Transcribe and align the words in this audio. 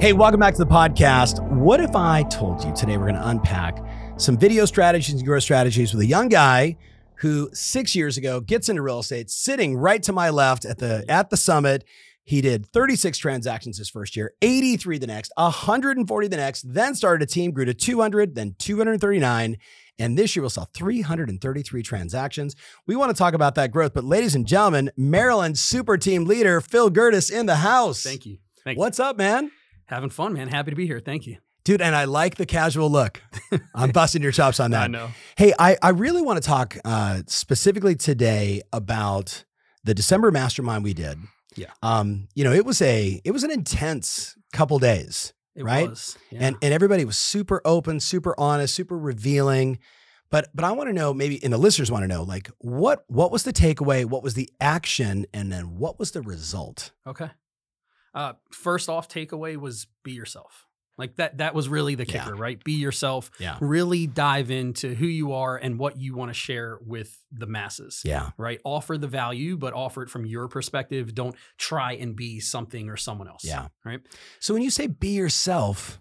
Hey, 0.00 0.14
welcome 0.14 0.40
back 0.40 0.54
to 0.54 0.64
the 0.64 0.70
podcast. 0.70 1.46
What 1.50 1.78
if 1.78 1.94
I 1.94 2.22
told 2.22 2.64
you 2.64 2.72
today 2.72 2.96
we're 2.96 3.10
going 3.10 3.16
to 3.16 3.28
unpack 3.28 3.84
some 4.16 4.38
video 4.38 4.64
strategies 4.64 5.16
and 5.16 5.26
growth 5.26 5.42
strategies 5.42 5.92
with 5.92 6.00
a 6.00 6.06
young 6.06 6.30
guy 6.30 6.78
who 7.16 7.50
six 7.52 7.94
years 7.94 8.16
ago 8.16 8.40
gets 8.40 8.70
into 8.70 8.80
real 8.80 9.00
estate, 9.00 9.28
sitting 9.28 9.76
right 9.76 10.02
to 10.04 10.14
my 10.14 10.30
left 10.30 10.64
at 10.64 10.78
the 10.78 11.04
at 11.06 11.28
the 11.28 11.36
summit. 11.36 11.84
He 12.24 12.40
did 12.40 12.64
36 12.64 13.18
transactions 13.18 13.76
his 13.76 13.90
first 13.90 14.16
year, 14.16 14.32
83 14.40 14.96
the 14.96 15.06
next, 15.06 15.32
140 15.36 16.28
the 16.28 16.36
next, 16.38 16.72
then 16.72 16.94
started 16.94 17.22
a 17.22 17.30
team, 17.30 17.50
grew 17.50 17.66
to 17.66 17.74
200, 17.74 18.34
then 18.34 18.54
239. 18.58 19.58
And 19.98 20.16
this 20.16 20.34
year 20.34 20.42
we'll 20.42 20.48
sell 20.48 20.70
333 20.72 21.82
transactions. 21.82 22.56
We 22.86 22.96
want 22.96 23.14
to 23.14 23.18
talk 23.18 23.34
about 23.34 23.54
that 23.56 23.70
growth. 23.70 23.92
But 23.92 24.04
ladies 24.04 24.34
and 24.34 24.46
gentlemen, 24.46 24.92
Maryland 24.96 25.58
super 25.58 25.98
team 25.98 26.24
leader 26.24 26.62
Phil 26.62 26.90
Gerdes 26.90 27.30
in 27.30 27.44
the 27.44 27.56
house. 27.56 28.02
Thank 28.02 28.24
you. 28.24 28.38
Thank 28.64 28.78
What's 28.78 28.98
up, 28.98 29.18
man? 29.18 29.50
Having 29.90 30.10
fun, 30.10 30.32
man. 30.32 30.48
Happy 30.48 30.70
to 30.70 30.76
be 30.76 30.86
here. 30.86 31.00
Thank 31.00 31.26
you. 31.26 31.38
Dude, 31.64 31.82
and 31.82 31.94
I 31.94 32.04
like 32.04 32.36
the 32.36 32.46
casual 32.46 32.88
look. 32.90 33.20
I'm 33.74 33.90
busting 33.92 34.22
your 34.22 34.32
chops 34.32 34.60
on 34.60 34.70
that. 34.70 34.84
I 34.84 34.86
know. 34.86 35.08
Hey, 35.36 35.52
I, 35.58 35.76
I 35.82 35.90
really 35.90 36.22
want 36.22 36.40
to 36.42 36.46
talk 36.46 36.76
uh, 36.84 37.22
specifically 37.26 37.96
today 37.96 38.62
about 38.72 39.44
the 39.84 39.92
December 39.92 40.30
mastermind 40.30 40.84
we 40.84 40.94
did. 40.94 41.18
Yeah. 41.56 41.66
Um, 41.82 42.28
you 42.34 42.44
know, 42.44 42.52
it 42.52 42.64
was 42.64 42.80
a 42.80 43.20
it 43.24 43.32
was 43.32 43.42
an 43.42 43.50
intense 43.50 44.36
couple 44.52 44.78
days. 44.78 45.32
It 45.56 45.64
Right? 45.64 45.90
was. 45.90 46.16
And 46.30 46.56
and 46.62 46.72
everybody 46.72 47.04
was 47.04 47.18
super 47.18 47.60
open, 47.64 47.98
super 48.00 48.34
honest, 48.38 48.74
super 48.74 48.96
revealing. 48.96 49.80
But 50.30 50.48
but 50.54 50.64
I 50.64 50.70
want 50.72 50.88
to 50.88 50.92
know, 50.94 51.12
maybe 51.12 51.42
and 51.42 51.52
the 51.52 51.58
listeners 51.58 51.90
want 51.90 52.04
to 52.04 52.08
know, 52.08 52.22
like 52.22 52.48
what 52.58 53.04
what 53.08 53.32
was 53.32 53.42
the 53.42 53.52
takeaway? 53.52 54.04
What 54.04 54.22
was 54.22 54.34
the 54.34 54.48
action? 54.60 55.26
And 55.34 55.52
then 55.52 55.76
what 55.76 55.98
was 55.98 56.12
the 56.12 56.22
result? 56.22 56.92
okay. 57.06 57.30
Uh, 58.14 58.32
first 58.52 58.88
off, 58.88 59.08
takeaway 59.08 59.56
was 59.56 59.86
be 60.02 60.12
yourself. 60.12 60.66
Like 60.98 61.16
that. 61.16 61.38
That 61.38 61.54
was 61.54 61.66
really 61.66 61.94
the 61.94 62.04
Yeah. 62.06 62.24
kicker, 62.24 62.34
right? 62.36 62.62
Be 62.62 62.72
yourself. 62.74 63.30
Yeah. 63.38 63.56
Really 63.62 64.06
dive 64.06 64.50
into 64.50 64.94
who 64.94 65.06
you 65.06 65.32
are 65.32 65.56
and 65.56 65.78
what 65.78 65.96
you 65.96 66.14
want 66.14 66.28
to 66.28 66.34
share 66.34 66.78
with 66.84 67.16
the 67.32 67.46
masses. 67.46 68.02
Yeah. 68.04 68.32
Right. 68.36 68.60
Offer 68.64 68.98
the 68.98 69.06
value, 69.08 69.56
but 69.56 69.72
offer 69.72 70.02
it 70.02 70.10
from 70.10 70.26
your 70.26 70.46
perspective. 70.48 71.14
Don't 71.14 71.34
try 71.56 71.92
and 71.92 72.14
be 72.14 72.38
something 72.40 72.90
or 72.90 72.98
someone 72.98 73.28
else. 73.28 73.44
Yeah. 73.44 73.68
Right. 73.82 74.00
So 74.40 74.52
when 74.52 74.62
you 74.62 74.70
say 74.70 74.88
be 74.88 75.10
yourself, 75.14 75.98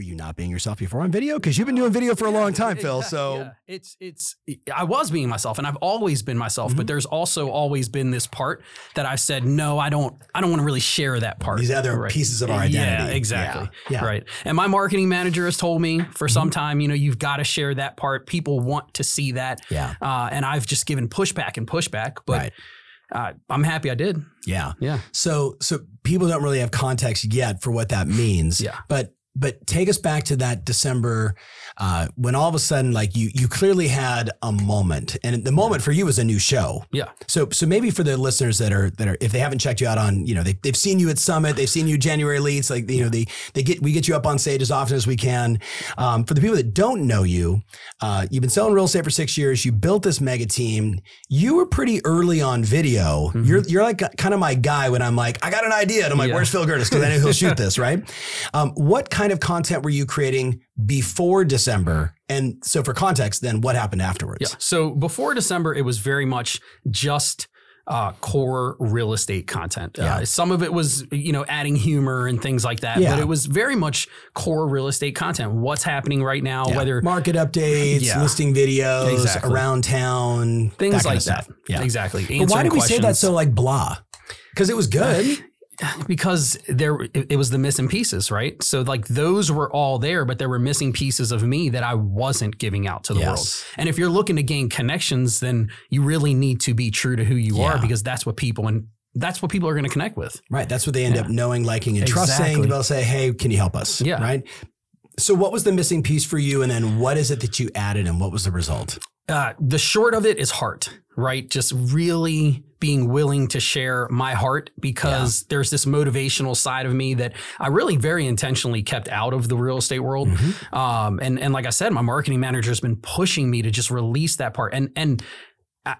were 0.00 0.04
you 0.04 0.14
not 0.16 0.34
being 0.34 0.50
yourself 0.50 0.78
before 0.78 1.02
on 1.02 1.10
video? 1.10 1.34
Because 1.38 1.58
you've 1.58 1.66
been 1.66 1.74
doing 1.74 1.92
video 1.92 2.14
for 2.14 2.24
a 2.24 2.30
long 2.30 2.54
time, 2.54 2.76
Phil. 2.84 3.02
So 3.02 3.36
yeah. 3.36 3.50
it's 3.66 3.98
it's 4.00 4.34
I 4.74 4.84
was 4.84 5.10
being 5.10 5.28
myself 5.28 5.58
and 5.58 5.66
I've 5.66 5.76
always 5.76 6.22
been 6.22 6.38
myself, 6.38 6.72
Mhm. 6.72 6.76
but 6.78 6.86
there's 6.86 7.04
also 7.04 7.50
always 7.50 7.90
been 7.90 8.10
this 8.10 8.26
part 8.26 8.62
that 8.94 9.04
I 9.04 9.16
said, 9.16 9.44
no, 9.44 9.78
I 9.78 9.90
don't 9.90 10.16
I 10.34 10.40
don't 10.40 10.48
want 10.48 10.60
to 10.60 10.64
really 10.64 10.80
share 10.80 11.20
that 11.20 11.38
part. 11.38 11.58
these 11.58 11.70
other 11.70 11.98
Right. 12.00 12.10
pieces 12.10 12.40
of 12.40 12.48
our 12.50 12.60
identity. 12.60 13.10
Yeah, 13.10 13.14
exactly. 13.14 13.68
Yeah. 13.90 14.00
yeah. 14.00 14.06
Right. 14.06 14.24
And 14.46 14.56
my 14.56 14.68
marketing 14.68 15.10
manager 15.10 15.44
has 15.44 15.58
told 15.58 15.82
me 15.82 15.98
for 16.00 16.26
Mm-hmm. 16.28 16.32
some 16.32 16.48
time, 16.50 16.80
you 16.80 16.88
know, 16.88 16.94
you've 16.94 17.18
got 17.18 17.36
to 17.36 17.44
share 17.44 17.74
that 17.74 17.98
part. 17.98 18.26
People 18.26 18.60
want 18.60 18.94
to 18.94 19.04
see 19.04 19.32
that. 19.32 19.60
Yeah. 19.70 19.96
Uh, 20.00 20.30
and 20.32 20.46
I've 20.46 20.64
just 20.66 20.86
given 20.86 21.08
pushback 21.10 21.58
and 21.58 21.66
pushback, 21.66 22.16
but 22.24 22.38
right. 22.38 22.52
uh, 23.12 23.32
I'm 23.50 23.64
happy 23.64 23.90
I 23.90 23.94
did. 23.96 24.22
Yeah. 24.46 24.72
Yeah. 24.80 25.00
So 25.12 25.56
so 25.60 25.80
people 26.04 26.26
don't 26.28 26.42
really 26.42 26.60
have 26.60 26.70
context 26.70 27.34
yet 27.34 27.60
for 27.60 27.70
what 27.70 27.90
that 27.90 28.08
means. 28.08 28.62
Yeah. 28.62 28.78
But 28.88 29.12
but 29.40 29.66
take 29.66 29.88
us 29.88 29.98
back 29.98 30.22
to 30.24 30.36
that 30.36 30.64
December 30.64 31.34
uh, 31.78 32.06
when 32.16 32.34
all 32.34 32.48
of 32.48 32.54
a 32.54 32.58
sudden 32.58 32.92
like 32.92 33.16
you 33.16 33.30
you 33.34 33.48
clearly 33.48 33.88
had 33.88 34.30
a 34.42 34.52
moment 34.52 35.16
and 35.24 35.44
the 35.44 35.52
moment 35.52 35.82
for 35.82 35.92
you 35.92 36.04
was 36.04 36.18
a 36.18 36.24
new 36.24 36.38
show. 36.38 36.84
Yeah. 36.92 37.08
So 37.26 37.48
so 37.50 37.66
maybe 37.66 37.90
for 37.90 38.02
the 38.04 38.16
listeners 38.16 38.58
that 38.58 38.72
are 38.72 38.90
that 38.90 39.08
are 39.08 39.16
if 39.20 39.32
they 39.32 39.38
haven't 39.38 39.60
checked 39.60 39.80
you 39.80 39.88
out 39.88 39.98
on 39.98 40.26
you 40.26 40.34
know 40.34 40.42
they 40.42 40.54
they've 40.62 40.76
seen 40.76 40.98
you 41.00 41.08
at 41.10 41.18
Summit 41.18 41.56
they've 41.56 41.68
seen 41.70 41.88
you 41.88 41.96
January 41.96 42.38
leads 42.38 42.70
like 42.70 42.90
you 42.90 43.02
know 43.02 43.08
they 43.08 43.24
they 43.54 43.62
get 43.62 43.80
we 43.82 43.92
get 43.92 44.06
you 44.08 44.14
up 44.14 44.26
on 44.26 44.38
stage 44.38 44.60
as 44.62 44.70
often 44.70 44.94
as 44.96 45.06
we 45.06 45.16
can. 45.16 45.58
Um, 45.96 46.24
for 46.24 46.34
the 46.34 46.40
people 46.40 46.56
that 46.56 46.74
don't 46.74 47.06
know 47.06 47.22
you, 47.22 47.62
uh, 48.00 48.26
you've 48.30 48.42
been 48.42 48.50
selling 48.50 48.74
real 48.74 48.84
estate 48.84 49.04
for 49.04 49.10
six 49.10 49.38
years. 49.38 49.64
You 49.64 49.72
built 49.72 50.02
this 50.02 50.20
mega 50.20 50.46
team. 50.46 51.00
You 51.30 51.54
were 51.56 51.66
pretty 51.66 52.04
early 52.04 52.42
on 52.42 52.62
video. 52.62 53.30
Mhm. 53.34 53.46
You're 53.46 53.62
you're 53.62 53.82
like 53.82 54.02
kind 54.18 54.34
of 54.34 54.40
my 54.40 54.54
guy 54.54 54.90
when 54.90 55.00
I'm 55.02 55.16
like 55.16 55.38
I 55.44 55.50
got 55.50 55.64
an 55.64 55.72
idea 55.72 56.04
and 56.04 56.12
I'm 56.12 56.18
like 56.18 56.28
Yeah. 56.28 56.34
where's 56.34 56.50
Phil 56.50 56.66
Gerdes 56.66 56.90
because 56.90 57.02
I 57.02 57.08
know 57.08 57.18
he'll 57.20 57.32
shoot 57.32 57.56
this 57.56 57.78
right. 57.78 58.02
Um, 58.52 58.70
what 58.72 59.08
kind 59.10 59.29
of 59.32 59.40
content 59.40 59.82
were 59.82 59.90
you 59.90 60.06
creating 60.06 60.60
before 60.84 61.44
December? 61.44 62.14
And 62.28 62.56
so 62.64 62.82
for 62.82 62.94
context, 62.94 63.42
then 63.42 63.60
what 63.60 63.76
happened 63.76 64.02
afterwards? 64.02 64.40
Yeah. 64.40 64.56
So 64.58 64.90
before 64.90 65.34
December, 65.34 65.74
it 65.74 65.82
was 65.82 65.98
very 65.98 66.24
much 66.26 66.60
just 66.90 67.48
uh, 67.86 68.12
core 68.20 68.76
real 68.78 69.12
estate 69.12 69.48
content. 69.48 69.96
Yeah. 69.98 70.16
Uh, 70.18 70.24
some 70.24 70.52
of 70.52 70.62
it 70.62 70.72
was, 70.72 71.04
you 71.10 71.32
know, 71.32 71.44
adding 71.48 71.74
humor 71.74 72.28
and 72.28 72.40
things 72.40 72.64
like 72.64 72.80
that. 72.80 72.98
Yeah. 72.98 73.14
But 73.14 73.20
it 73.20 73.24
was 73.26 73.46
very 73.46 73.74
much 73.74 74.06
core 74.34 74.68
real 74.68 74.86
estate 74.86 75.16
content. 75.16 75.52
What's 75.52 75.82
happening 75.82 76.22
right 76.22 76.42
now? 76.42 76.68
Yeah. 76.68 76.76
Whether 76.76 77.02
market 77.02 77.34
updates, 77.34 78.02
Yeah. 78.02 78.22
listing 78.22 78.54
videos 78.54 79.12
Exactly. 79.12 79.52
around 79.52 79.82
town, 79.82 80.70
things 80.78 80.94
that 80.94 81.02
kind 81.04 81.16
like 81.16 81.24
that. 81.24 81.48
Yeah. 81.68 81.82
Exactly. 81.82 82.26
But 82.38 82.50
why 82.50 82.62
did 82.62 82.72
we 82.72 82.80
say 82.80 82.98
that 82.98 83.16
so 83.16 83.32
like 83.32 83.52
blah? 83.54 83.96
Because 84.54 84.70
it 84.70 84.76
was 84.76 84.86
good. 84.86 85.44
because 86.06 86.58
there 86.68 86.98
it, 87.14 87.36
was 87.36 87.50
the 87.50 87.58
missing 87.58 87.88
pieces, 87.88 88.30
right? 88.30 88.62
So 88.62 88.82
like 88.82 89.06
those 89.08 89.50
were 89.50 89.70
all 89.72 89.98
there, 89.98 90.24
but 90.24 90.38
there 90.38 90.48
were 90.48 90.58
missing 90.58 90.92
pieces 90.92 91.32
of 91.32 91.42
me 91.42 91.68
that 91.70 91.82
I 91.82 91.94
wasn't 91.94 92.58
giving 92.58 92.86
out 92.86 93.04
to 93.04 93.14
the 93.14 93.20
world. 93.20 93.46
And 93.76 93.88
if 93.88 93.98
you're 93.98 94.08
looking 94.10 94.36
to 94.36 94.42
gain 94.42 94.68
connections, 94.68 95.40
then 95.40 95.70
you 95.88 96.02
really 96.02 96.34
need 96.34 96.60
to 96.62 96.74
be 96.74 96.90
true 96.90 97.16
to 97.16 97.24
who 97.24 97.34
you 97.34 97.56
Yeah. 97.58 97.74
are 97.74 97.78
because 97.80 98.02
that's 98.02 98.24
what 98.26 98.36
people 98.36 98.66
and 98.68 98.86
that's 99.14 99.42
what 99.42 99.50
people 99.50 99.68
are 99.68 99.74
going 99.74 99.84
to 99.84 99.90
connect 99.90 100.16
with. 100.16 100.40
Right. 100.50 100.68
That's 100.68 100.86
what 100.86 100.94
they 100.94 101.04
end 101.04 101.16
Yeah. 101.16 101.22
up 101.22 101.28
knowing, 101.28 101.64
liking, 101.64 101.98
and 101.98 102.06
trusting. 102.06 102.44
Exactly. 102.46 102.68
They'll 102.68 102.82
say, 102.84 103.02
hey, 103.02 103.32
can 103.32 103.50
you 103.50 103.56
help 103.56 103.74
us? 103.74 104.00
Yeah. 104.00 104.22
Right. 104.22 104.46
So 105.18 105.34
what 105.34 105.50
was 105.52 105.64
the 105.64 105.72
missing 105.72 106.02
piece 106.02 106.24
for 106.24 106.38
you? 106.38 106.62
And 106.62 106.70
then 106.70 106.98
what 106.98 107.16
is 107.18 107.30
it 107.30 107.40
that 107.40 107.58
you 107.58 107.70
added 107.74 108.06
and 108.06 108.20
what 108.20 108.30
was 108.32 108.44
the 108.44 108.52
result? 108.52 108.98
Uh, 109.28 109.52
the 109.60 109.78
short 109.78 110.14
of 110.14 110.24
it 110.24 110.38
is 110.38 110.50
heart, 110.52 110.90
right? 111.20 111.48
Just 111.48 111.72
really 111.76 112.64
being 112.80 113.08
willing 113.08 113.46
to 113.48 113.60
share 113.60 114.08
my 114.10 114.32
heart 114.32 114.70
because 114.80 115.42
there's 115.44 115.70
this 115.70 115.84
motivational 115.84 116.56
side 116.56 116.86
of 116.86 116.94
me 116.94 117.14
that 117.14 117.34
I 117.58 117.68
really 117.68 117.96
very 117.96 118.26
intentionally 118.26 118.82
kept 118.82 119.08
out 119.08 119.34
of 119.34 119.48
the 119.48 119.56
real 119.56 119.76
estate 119.76 120.00
world. 120.00 120.28
Mm-hmm. 120.28 120.74
Um, 120.74 121.20
and 121.22 121.38
and 121.38 121.52
like 121.52 121.66
I 121.66 121.70
said, 121.70 121.92
my 121.92 122.00
marketing 122.00 122.40
manager 122.40 122.70
has 122.70 122.80
been 122.80 122.96
pushing 122.96 123.50
me 123.50 123.62
to 123.62 123.70
just 123.70 123.90
release 123.90 124.36
that 124.36 124.54
part. 124.54 124.72
And 124.72 124.90
and 124.96 125.22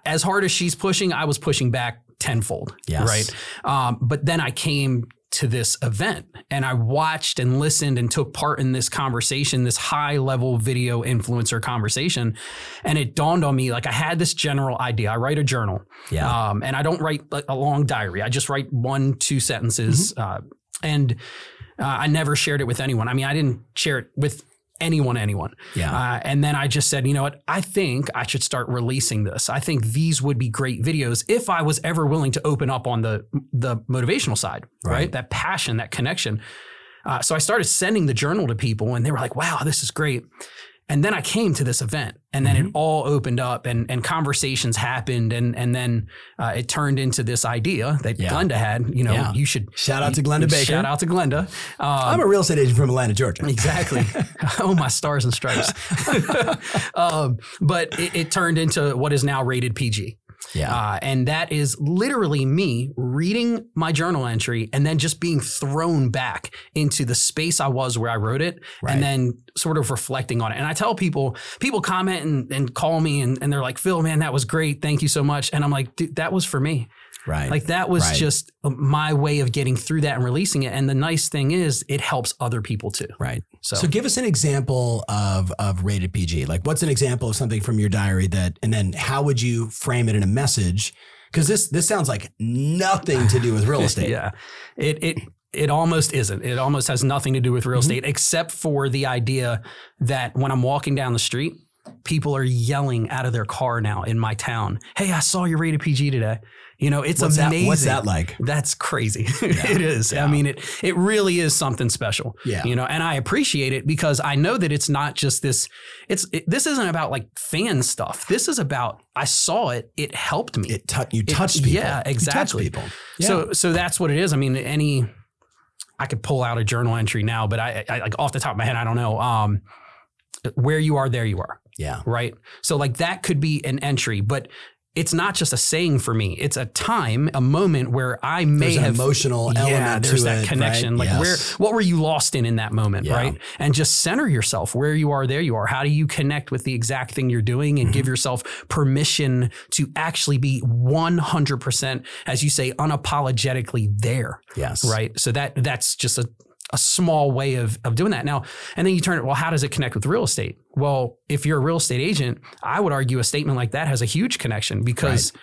as 0.05 0.23
hard 0.23 0.43
as 0.43 0.51
she's 0.51 0.75
pushing, 0.75 1.13
I 1.13 1.25
was 1.25 1.37
pushing 1.37 1.71
back 1.71 2.01
tenfold. 2.19 2.75
Yes. 2.87 3.07
Right. 3.07 3.31
Um, 3.63 3.97
but 4.01 4.25
then 4.25 4.39
I 4.39 4.51
came 4.51 5.05
to 5.31 5.47
this 5.47 5.77
event 5.81 6.25
and 6.49 6.65
I 6.65 6.73
watched 6.73 7.39
and 7.39 7.59
listened 7.59 7.97
and 7.97 8.11
took 8.11 8.33
part 8.33 8.59
in 8.59 8.73
this 8.73 8.89
conversation, 8.89 9.63
this 9.63 9.77
high 9.77 10.17
level 10.17 10.57
video 10.57 11.03
influencer 11.03 11.61
conversation. 11.61 12.35
And 12.83 12.97
it 12.97 13.15
dawned 13.15 13.45
on 13.45 13.55
me 13.55 13.71
like 13.71 13.87
I 13.87 13.93
had 13.93 14.19
this 14.19 14.33
general 14.33 14.77
idea. 14.79 15.11
I 15.11 15.15
write 15.15 15.39
a 15.39 15.43
journal. 15.43 15.83
Yeah. 16.11 16.49
Um, 16.49 16.63
and 16.63 16.75
I 16.75 16.81
don't 16.81 16.99
write 17.01 17.31
like 17.31 17.45
a 17.47 17.55
long 17.55 17.85
diary. 17.85 18.21
I 18.21 18.27
just 18.27 18.49
write 18.49 18.71
one, 18.73 19.13
two 19.15 19.39
sentences. 19.39 20.13
Mm-hmm. 20.13 20.21
Uh, 20.21 20.49
and 20.83 21.15
uh, 21.79 21.85
I 21.85 22.07
never 22.07 22.35
shared 22.35 22.59
it 22.59 22.65
with 22.65 22.81
anyone. 22.81 23.07
I 23.07 23.13
mean, 23.13 23.25
I 23.25 23.33
didn't 23.33 23.61
share 23.75 23.99
it 23.99 24.07
with 24.17 24.43
anyone, 24.81 25.15
anyone. 25.15 25.53
yeah. 25.75 25.95
Uh, 25.95 26.19
and 26.23 26.43
then 26.43 26.55
I 26.55 26.67
just 26.67 26.89
said, 26.89 27.07
you 27.07 27.13
know 27.13 27.23
what? 27.23 27.41
I 27.47 27.61
think 27.61 28.09
I 28.13 28.25
should 28.25 28.43
start 28.43 28.67
releasing 28.67 29.23
this. 29.23 29.49
I 29.49 29.59
think 29.59 29.85
these 29.85 30.21
would 30.21 30.37
be 30.37 30.49
great 30.49 30.81
videos 30.83 31.23
if 31.29 31.49
I 31.49 31.61
was 31.61 31.79
ever 31.83 32.05
willing 32.05 32.31
to 32.33 32.41
open 32.45 32.69
up 32.69 32.87
on 32.87 33.01
the 33.01 33.25
the 33.53 33.77
motivational 33.89 34.37
side, 34.37 34.65
right? 34.83 34.91
Right. 34.91 35.11
That 35.11 35.29
passion, 35.29 35.77
that 35.77 35.91
connection. 35.91 36.41
Uh, 37.05 37.21
so 37.21 37.33
I 37.33 37.39
started 37.39 37.63
sending 37.65 38.05
the 38.05 38.13
journal 38.13 38.47
to 38.47 38.55
people, 38.55 38.95
and 38.95 39.05
they 39.05 39.11
were 39.11 39.17
like, 39.17 39.35
"Wow, 39.35 39.59
this 39.63 39.81
is 39.83 39.91
great." 39.91 40.23
And 40.91 41.05
then 41.05 41.13
I 41.13 41.21
came 41.21 41.53
to 41.53 41.63
this 41.63 41.81
event, 41.81 42.17
and 42.33 42.45
then 42.45 42.55
Mm-hmm. 42.57 42.67
it 42.67 42.71
all 42.73 43.07
opened 43.07 43.39
up, 43.39 43.65
and 43.65 43.89
and 43.89 44.03
conversations 44.03 44.75
happened, 44.75 45.31
and 45.31 45.55
and 45.55 45.73
then 45.73 46.07
uh, 46.37 46.51
it 46.57 46.67
turned 46.67 46.99
into 46.99 47.23
this 47.23 47.45
idea 47.45 47.97
that 48.03 48.19
Yeah. 48.19 48.29
Glenda 48.29 48.57
had. 48.67 48.93
You 48.93 49.05
know, 49.05 49.13
Yeah. 49.13 49.31
you 49.33 49.45
should 49.45 49.69
Shout 49.73 50.03
out 50.03 50.15
to 50.15 50.21
Glenda 50.23 50.49
Baker. 50.49 50.65
Shout 50.65 50.83
out 50.83 50.99
to 50.99 51.05
Glenda. 51.05 51.41
Um, 51.79 51.87
I'm 52.11 52.19
a 52.19 52.27
real 52.27 52.41
estate 52.41 52.59
agent 52.59 52.75
from 52.77 52.89
Atlanta, 52.89 53.13
Georgia. 53.13 53.47
Exactly. 53.47 54.03
oh, 54.59 54.75
my 54.75 54.89
stars 54.89 55.23
and 55.23 55.33
stripes. 55.33 55.71
um, 56.95 57.37
but 57.61 57.97
it, 57.97 58.13
it 58.15 58.31
turned 58.31 58.57
into 58.57 58.95
what 58.97 59.13
is 59.13 59.23
now 59.23 59.41
rated 59.43 59.75
PG. 59.75 60.17
Yeah. 60.53 60.75
Uh, 60.75 60.99
and 61.01 61.27
that 61.27 61.51
is 61.51 61.77
literally 61.79 62.45
me 62.45 62.91
reading 62.97 63.67
my 63.75 63.91
journal 63.91 64.25
entry 64.25 64.69
and 64.73 64.85
then 64.85 64.97
just 64.97 65.19
being 65.19 65.39
thrown 65.39 66.09
back 66.09 66.53
into 66.75 67.05
the 67.05 67.15
space 67.15 67.59
I 67.59 67.67
was 67.67 67.97
where 67.97 68.09
I 68.11 68.15
wrote 68.17 68.41
it 68.41 68.59
Right. 68.81 68.93
and 68.93 69.03
then 69.03 69.33
sort 69.57 69.77
of 69.77 69.91
reflecting 69.91 70.41
on 70.41 70.51
it. 70.51 70.55
And 70.57 70.65
I 70.65 70.73
tell 70.73 70.95
people, 70.95 71.35
people 71.59 71.81
comment 71.81 72.23
and, 72.25 72.51
and 72.51 72.73
call 72.73 72.99
me 72.99 73.21
and, 73.21 73.37
and 73.41 73.51
they're 73.51 73.61
like, 73.61 73.77
Phil, 73.77 74.01
man, 74.01 74.19
that 74.19 74.33
was 74.33 74.45
great. 74.45 74.81
Thank 74.81 75.01
you 75.01 75.07
so 75.07 75.23
much. 75.23 75.49
And 75.53 75.63
I'm 75.63 75.71
like, 75.71 75.95
dude, 75.95 76.15
that 76.17 76.33
was 76.33 76.43
for 76.45 76.59
me. 76.59 76.87
Right. 77.27 77.49
Like 77.51 77.65
that 77.65 77.89
was 77.89 78.03
Right. 78.03 78.15
just 78.15 78.51
my 78.63 79.13
way 79.13 79.39
of 79.39 79.51
getting 79.51 79.75
through 79.75 80.01
that 80.01 80.15
and 80.15 80.23
releasing 80.23 80.63
it. 80.63 80.73
And 80.73 80.89
the 80.89 80.95
nice 80.95 81.29
thing 81.29 81.51
is 81.51 81.83
it 81.87 82.01
helps 82.01 82.33
other 82.39 82.61
people 82.61 82.91
too. 82.91 83.07
right. 83.19 83.43
So, 83.61 83.75
So 83.75 83.87
give 83.87 84.05
us 84.05 84.17
an 84.17 84.25
example 84.25 85.03
of 85.07 85.51
of 85.59 85.83
rated 85.83 86.13
PG. 86.13 86.45
Like 86.45 86.65
what's 86.65 86.81
an 86.83 86.89
example 86.89 87.29
of 87.29 87.35
something 87.35 87.61
from 87.61 87.79
your 87.79 87.89
diary 87.89 88.27
that 88.27 88.57
and 88.63 88.73
then 88.73 88.93
how 88.93 89.21
would 89.23 89.41
you 89.41 89.69
frame 89.69 90.09
it 90.09 90.15
in 90.15 90.23
a 90.23 90.27
message? 90.27 90.93
Because 91.31 91.47
this 91.47 91.69
this 91.69 91.87
sounds 91.87 92.09
like 92.09 92.31
nothing 92.39 93.27
to 93.29 93.39
do 93.39 93.53
with 93.53 93.65
real 93.67 93.81
estate. 93.89 94.09
yeah, 94.09 94.31
it, 94.75 95.03
it, 95.03 95.19
it 95.53 95.69
almost 95.69 96.13
isn't. 96.13 96.43
It 96.43 96.57
almost 96.57 96.87
has 96.87 97.03
nothing 97.03 97.33
to 97.33 97.39
do 97.39 97.51
with 97.51 97.65
real 97.65 97.79
Mhm. 97.79 97.83
estate 97.83 98.05
except 98.05 98.51
for 98.51 98.89
the 98.89 99.05
idea 99.05 99.61
that 99.99 100.35
when 100.35 100.51
I'm 100.51 100.63
walking 100.63 100.95
down 100.95 101.13
the 101.13 101.19
street, 101.19 101.53
people 102.03 102.35
are 102.35 102.43
yelling 102.43 103.09
out 103.09 103.25
of 103.25 103.33
their 103.33 103.45
car 103.45 103.79
now 103.81 104.03
in 104.03 104.17
my 104.19 104.33
town. 104.33 104.79
Hey, 104.97 105.11
I 105.11 105.19
saw 105.19 105.45
you 105.45 105.57
rated 105.57 105.79
PG 105.81 106.09
today. 106.11 106.39
You 106.81 106.89
know, 106.89 107.03
it's 107.03 107.21
what's 107.21 107.37
amazing. 107.37 107.65
that 107.65 107.67
what's 107.67 107.85
that 107.85 108.05
like? 108.05 108.35
That's 108.39 108.73
crazy. 108.73 109.27
it 109.43 109.81
is. 109.81 110.11
yeah. 110.11 110.25
I 110.25 110.27
mean, 110.27 110.47
it 110.47 110.59
it 110.81 110.97
really 110.97 111.39
is 111.39 111.53
something 111.55 111.89
special. 111.89 112.35
Yeah. 112.43 112.63
You 112.65 112.75
know, 112.75 112.85
and 112.85 113.03
I 113.03 113.13
appreciate 113.13 113.71
it 113.71 113.85
because 113.85 114.19
I 114.19 114.33
know 114.33 114.57
that 114.57 114.71
it's 114.71 114.89
not 114.89 115.13
just 115.13 115.43
this. 115.43 115.69
It's 116.09 116.25
it, 116.33 116.43
this 116.49 116.65
isn't 116.65 116.87
about 116.87 117.11
like 117.11 117.27
fan 117.37 117.83
stuff. 117.83 118.27
This 118.27 118.47
is 118.47 118.57
about 118.57 119.03
I 119.15 119.25
saw 119.25 119.69
it. 119.69 119.91
It 119.95 120.15
helped 120.15 120.57
me. 120.57 120.69
It 120.69 120.87
tou- 120.87 121.05
you 121.11 121.23
touched 121.23 121.57
people. 121.57 121.71
yeah, 121.71 122.01
You 122.03 122.11
exactly. 122.11 122.63
people. 122.63 122.83
Yeah. 123.19 123.27
So 123.27 123.53
so 123.53 123.73
that's 123.73 123.99
what 123.99 124.09
it 124.09 124.17
is. 124.17 124.33
I 124.33 124.37
mean, 124.37 124.57
any 124.57 125.07
I 125.99 126.07
could 126.07 126.23
pull 126.23 126.41
out 126.43 126.57
a 126.57 126.63
journal 126.63 126.95
entry 126.95 127.21
now, 127.21 127.45
but 127.45 127.59
I, 127.59 127.85
I 127.87 127.99
like 127.99 128.15
off 128.17 128.31
the 128.31 128.39
top 128.39 128.53
of 128.53 128.57
my 128.57 128.65
head, 128.65 128.75
I 128.75 128.83
don't 128.83 128.95
know. 128.95 129.19
Um, 129.19 129.61
where 130.55 130.79
you 130.79 130.95
are, 130.95 131.09
there 131.09 131.25
you 131.25 131.37
are 131.37 131.61
yeah. 131.81 132.01
right? 132.05 132.33
So 132.61 132.77
like 132.77 132.97
that 132.97 133.23
could 133.23 133.39
be 133.39 133.63
an 133.65 133.79
entry, 133.79 134.21
but 134.21 134.47
it's 134.93 135.13
not 135.13 135.35
just 135.35 135.53
a 135.53 135.57
saying 135.57 135.99
for 135.99 136.13
me. 136.13 136.33
It's 136.37 136.57
a 136.57 136.65
time, 136.65 137.29
a 137.33 137.39
moment 137.39 137.91
where 137.91 138.19
I 138.23 138.43
may 138.43 138.59
There's 138.65 138.75
an 138.77 138.83
have 138.83 138.95
emotional 138.95 139.53
yeah, 139.53 139.61
element 139.61 140.03
there's 140.05 140.19
to 140.19 140.25
that 140.25 140.43
it, 140.43 140.47
connection. 140.49 140.97
right? 140.97 141.07
Like 141.09 141.19
where 141.21 141.37
what 141.59 141.73
were 141.73 141.79
you 141.81 142.01
lost 142.01 142.35
in 142.35 142.45
in 142.45 142.57
that 142.57 142.73
moment, 142.73 143.05
Yeah. 143.05 143.13
right? 143.15 143.37
And 143.57 143.73
just 143.73 144.01
center 144.01 144.27
yourself 144.27 144.75
where 144.75 144.93
you 144.93 145.11
are, 145.11 145.25
there 145.27 145.39
you 145.39 145.55
are. 145.55 145.65
How 145.65 145.83
do 145.83 145.89
you 145.89 146.07
connect 146.07 146.51
with 146.51 146.65
the 146.65 146.73
exact 146.73 147.11
thing 147.13 147.29
you're 147.29 147.41
doing 147.41 147.79
and 147.79 147.87
Mm-hmm. 147.87 147.93
give 147.93 148.07
yourself 148.07 148.43
permission 148.67 149.51
to 149.71 149.89
actually 149.95 150.37
be 150.39 150.61
100% 150.61 152.05
as 152.27 152.43
you 152.43 152.49
say 152.49 152.71
unapologetically 152.73 153.87
there 154.01 154.41
Yes. 154.57 154.83
right? 154.83 155.17
So 155.19 155.31
that 155.31 155.53
that's 155.55 155.95
just 155.95 156.17
a, 156.17 156.29
a 156.73 156.77
small 156.77 157.31
way 157.31 157.55
of, 157.55 157.77
of 157.83 157.95
doing 157.95 158.11
that. 158.11 158.25
Now, 158.25 158.43
and 158.75 158.87
then 158.87 158.93
you 158.95 159.01
turn 159.01 159.17
it, 159.17 159.25
well, 159.25 159.35
how 159.35 159.49
does 159.49 159.63
it 159.63 159.71
connect 159.71 159.95
with 159.95 160.05
real 160.05 160.23
estate? 160.23 160.57
Well, 160.75 161.17
if 161.29 161.45
you're 161.45 161.57
a 161.57 161.61
real 161.61 161.77
estate 161.77 161.99
agent, 162.01 162.39
I 162.63 162.79
would 162.79 162.93
argue 162.93 163.19
a 163.19 163.23
statement 163.23 163.57
like 163.57 163.71
that 163.71 163.87
has 163.87 164.01
a 164.01 164.05
huge 164.05 164.39
connection 164.39 164.83
because, 164.83 165.33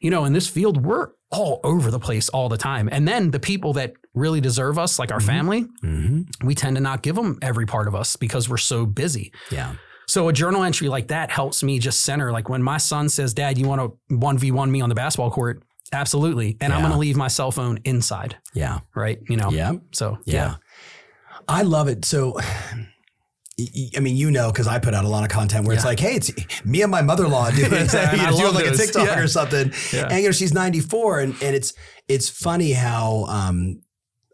you 0.00 0.10
know, 0.10 0.24
in 0.24 0.32
this 0.32 0.46
field, 0.48 0.84
we're 0.84 1.08
all 1.32 1.60
over 1.64 1.90
the 1.90 1.98
place 1.98 2.28
all 2.28 2.48
the 2.48 2.56
time. 2.56 2.88
And 2.92 3.06
then 3.08 3.32
the 3.32 3.40
people 3.40 3.72
that 3.74 3.94
really 4.14 4.40
deserve 4.40 4.78
us, 4.78 4.98
like 4.98 5.10
our 5.10 5.18
Mhm. 5.18 5.26
family, 5.26 5.60
hmm 5.80 6.20
we 6.44 6.54
tend 6.54 6.76
to 6.76 6.82
not 6.82 7.02
give 7.02 7.16
them 7.16 7.38
every 7.42 7.66
part 7.66 7.88
of 7.88 7.94
us 7.96 8.14
because 8.16 8.48
we're 8.48 8.56
so 8.56 8.86
busy. 8.86 9.32
Yeah. 9.50 9.74
So 10.06 10.28
a 10.28 10.32
journal 10.32 10.62
entry 10.62 10.88
like 10.88 11.08
that 11.08 11.32
helps 11.32 11.64
me 11.64 11.80
just 11.80 12.02
center. 12.02 12.30
Like 12.30 12.48
when 12.48 12.62
my 12.62 12.78
son 12.78 13.08
says, 13.08 13.34
Dad, 13.34 13.58
you 13.58 13.66
want 13.66 13.80
to 13.82 14.14
1v1 14.14 14.70
me 14.70 14.80
on 14.80 14.88
the 14.88 14.94
basketball 14.94 15.32
court? 15.32 15.64
Absolutely. 15.92 16.56
And 16.60 16.72
I'm 16.72 16.80
going 16.80 16.92
to 16.92 16.98
leave 16.98 17.16
my 17.16 17.28
cell 17.28 17.50
phone 17.52 17.78
inside, 17.84 18.36
Yeah. 18.54 18.80
right? 18.94 19.18
You 19.28 19.36
know? 19.36 19.50
Yeah. 19.50 19.72
So, 19.92 20.18
Yeah. 20.24 20.34
yeah. 20.34 20.54
I 21.48 21.62
love 21.62 21.88
it. 21.88 22.04
So, 22.04 22.38
I 23.96 24.00
mean, 24.00 24.16
you 24.16 24.30
know, 24.30 24.52
because 24.52 24.66
I 24.66 24.78
put 24.78 24.92
out 24.92 25.06
a 25.06 25.08
lot 25.08 25.24
of 25.24 25.30
content 25.30 25.66
where 25.66 25.74
it's 25.74 25.84
like, 25.84 25.98
hey, 25.98 26.16
it's 26.16 26.30
me 26.66 26.82
and 26.82 26.90
my 26.90 27.00
mother-in-law 27.00 27.50
doing, 27.52 27.72
And 27.72 27.90
you 28.12 28.26
know, 28.26 28.36
doing 28.36 28.54
like 28.54 28.66
a. 28.66 28.76
TikTok 28.76 29.06
Yeah. 29.06 29.18
or 29.18 29.26
something. 29.28 29.72
Yeah. 29.94 30.08
And 30.10 30.22
you 30.22 30.28
know, 30.28 30.32
she's 30.32 30.52
94, 30.52 31.20
and 31.20 31.32
and 31.42 31.56
it's 31.56 31.72
it's 32.06 32.28
funny 32.28 32.72
how 32.72 33.24
um, 33.28 33.80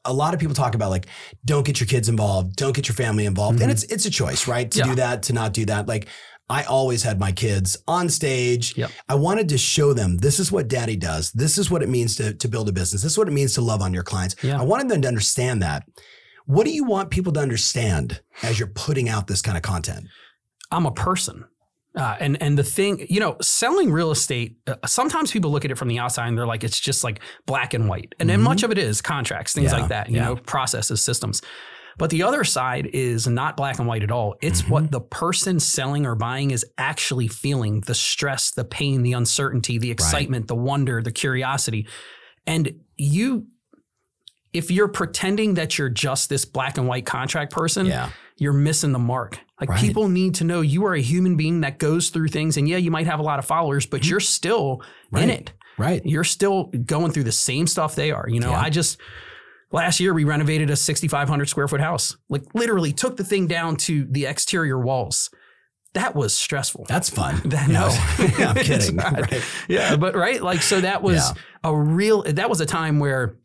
a 0.05 0.13
lot 0.13 0.35
of 0.35 0.41
people 0.41 0.57
talk 0.57 0.75
about 0.75 0.91
like, 0.91 1.07
don't 1.45 1.65
get 1.65 1.79
your 1.79 1.87
kids 1.87 2.09
involved, 2.09 2.57
don't 2.57 2.75
get 2.75 2.89
your 2.89 2.97
family 2.97 3.25
involved, 3.25 3.61
and 3.61 3.69
Mhm. 3.71 3.75
it's 3.75 3.85
it's 3.85 4.07
a 4.07 4.11
choice, 4.11 4.49
right? 4.49 4.69
To 4.73 4.79
Yeah. 4.81 4.85
do 4.87 4.95
that, 4.97 5.23
to 5.25 5.33
not 5.33 5.53
do 5.53 5.67
that. 5.67 5.87
Like, 5.87 6.09
I 6.51 6.65
always 6.65 7.05
had 7.05 7.21
my 7.21 7.31
kids 7.31 7.77
on 7.87 8.09
stage. 8.09 8.77
Yep. 8.77 8.91
I 9.09 9.15
wanted 9.15 9.49
to 9.51 9.59
show 9.59 9.93
them 9.93 10.19
this 10.19 10.41
is 10.41 10.51
what 10.51 10.67
daddy 10.67 10.97
does. 10.97 11.31
This 11.31 11.59
is 11.59 11.71
what 11.71 11.83
it 11.85 11.89
means 11.89 12.17
to, 12.17 12.35
to 12.35 12.49
build 12.49 12.69
a 12.69 12.73
business. 12.73 13.03
This 13.03 13.13
is 13.13 13.19
what 13.19 13.29
it 13.29 13.33
means 13.33 13.55
to 13.55 13.61
love 13.61 13.81
on 13.81 13.95
your 13.95 14.03
clients. 14.03 14.35
Yeah. 14.43 14.59
I 14.61 14.65
wanted 14.65 14.89
them 14.89 15.01
to 15.03 15.09
understand 15.09 15.63
that. 15.63 15.85
What 16.47 16.65
do 16.67 16.73
you 16.73 16.85
want 16.85 17.11
people 17.11 17.33
to 17.35 17.41
understand 17.41 18.21
as 18.43 18.59
you're 18.59 18.69
putting 18.69 19.09
out 19.09 19.27
this 19.27 19.43
kind 19.43 19.57
of 19.57 19.63
content? 19.63 20.07
I'm 20.71 20.87
a 20.87 20.93
person. 20.93 21.45
Uh, 21.95 22.17
and 22.21 22.43
and 22.43 22.57
the 22.59 22.65
thing, 22.65 23.07
you 23.11 23.21
know, 23.21 23.37
selling 23.43 23.93
real 23.93 24.11
estate. 24.11 24.57
Uh, 24.67 24.77
sometimes 24.87 25.31
people 25.31 25.51
look 25.51 25.65
at 25.67 25.71
it 25.71 25.77
from 25.77 25.89
the 25.89 25.99
outside 25.99 26.27
and 26.29 26.39
they're 26.39 26.47
like, 26.47 26.65
it's 26.65 26.81
just 26.81 27.05
like 27.05 27.21
black 27.45 27.75
and 27.75 27.87
white, 27.87 28.15
and 28.19 28.31
then 28.31 28.41
Mhm. 28.41 28.45
much 28.45 28.63
of 28.63 28.71
it 28.71 28.79
is 28.79 29.03
contracts, 29.03 29.53
things 29.53 29.73
Yeah, 29.73 29.79
like 29.81 29.89
that. 29.91 30.09
You 30.09 30.17
yeah. 30.17 30.25
know, 30.25 30.37
processes, 30.37 31.03
systems. 31.03 31.43
But 31.99 32.09
the 32.09 32.23
other 32.23 32.45
side 32.45 32.87
is 32.95 33.27
not 33.29 33.59
black 33.59 33.79
and 33.79 33.87
white 33.87 34.03
at 34.03 34.11
all. 34.11 34.37
It's 34.41 34.63
Mm-hmm. 34.63 34.71
what 34.73 34.91
the 34.91 35.03
person 35.03 35.61
selling 35.61 36.07
or 36.07 36.15
buying 36.15 36.51
is 36.51 36.65
actually 36.79 37.29
feeling: 37.29 37.81
the 37.83 37.95
stress, 37.95 38.51
the 38.51 38.65
pain, 38.65 39.03
the 39.03 39.13
uncertainty, 39.13 39.77
the 39.77 39.91
excitement, 39.91 40.49
the 40.49 40.57
wonder, 40.57 41.03
the 41.03 41.13
curiosity, 41.13 41.87
and 42.47 42.73
you. 42.97 43.49
If 44.53 44.71
you're 44.71 44.89
pretending 44.89 45.55
that 45.55 45.79
you're 45.79 45.89
just 45.89 46.29
this 46.29 46.45
black 46.45 46.77
and 46.79 46.87
white 46.87 47.07
contract 47.07 47.53
person, 47.53 47.87
Yeah. 47.87 48.11
you're 48.37 48.53
missing 48.53 48.93
the 48.93 48.99
mark. 48.99 49.39
Like 49.61 49.71
Right. 49.71 49.81
people 49.81 50.09
need 50.09 50.35
to 50.37 50.45
know 50.45 50.61
you 50.61 50.85
are 50.87 50.95
a 50.95 51.01
human 51.01 51.37
being 51.37 51.61
that 51.63 51.79
goes 51.79 52.11
through 52.11 52.29
things. 52.29 52.57
And 52.57 52.69
yeah, 52.69 52.77
you 52.77 52.91
might 52.91 53.07
have 53.07 53.21
a 53.21 53.23
lot 53.23 53.39
of 53.39 53.45
followers, 53.45 53.87
but 53.87 54.01
mm-hmm. 54.03 54.11
you're 54.11 54.21
still 54.21 54.83
in 55.17 55.31
it. 55.31 55.53
Right. 55.79 56.03
You're 56.05 56.25
still 56.25 56.65
going 56.85 57.13
through 57.13 57.25
the 57.25 57.33
same 57.33 57.67
stuff 57.67 57.95
they 57.95 58.11
are. 58.11 58.29
You 58.29 58.41
know, 58.41 58.51
Yeah. 58.51 58.61
I 58.61 58.69
just 58.71 58.99
last 59.71 60.01
year 60.01 60.13
we 60.13 60.25
renovated 60.25 60.69
a 60.71 60.77
6,500 60.77 61.49
square 61.49 61.67
foot 61.69 61.81
house. 61.81 62.17
Like 62.29 62.43
literally 62.55 62.93
took 62.93 63.17
the 63.17 63.25
thing 63.25 63.47
down 63.47 63.77
to 63.77 64.05
the 64.11 64.27
exterior 64.27 64.79
walls. 64.79 65.31
That 65.95 66.15
was 66.15 66.35
stressful. 66.35 66.87
That's 66.89 67.09
fun. 67.11 67.41
That- 67.47 67.69
no. 67.69 67.89
Yeah, 68.39 68.49
I'm 68.57 68.57
kidding. 68.65 68.97
Right. 68.97 69.43
Yeah, 69.69 69.97
but 69.97 70.15
right, 70.15 70.43
like 70.43 70.63
so 70.63 70.81
that 70.81 71.03
was 71.03 71.17
Yeah. 71.17 71.33
a 71.65 71.75
real. 71.77 72.23
That 72.23 72.51
was 72.51 72.61
a 72.61 72.67
time 72.67 72.99
where, 72.99 73.37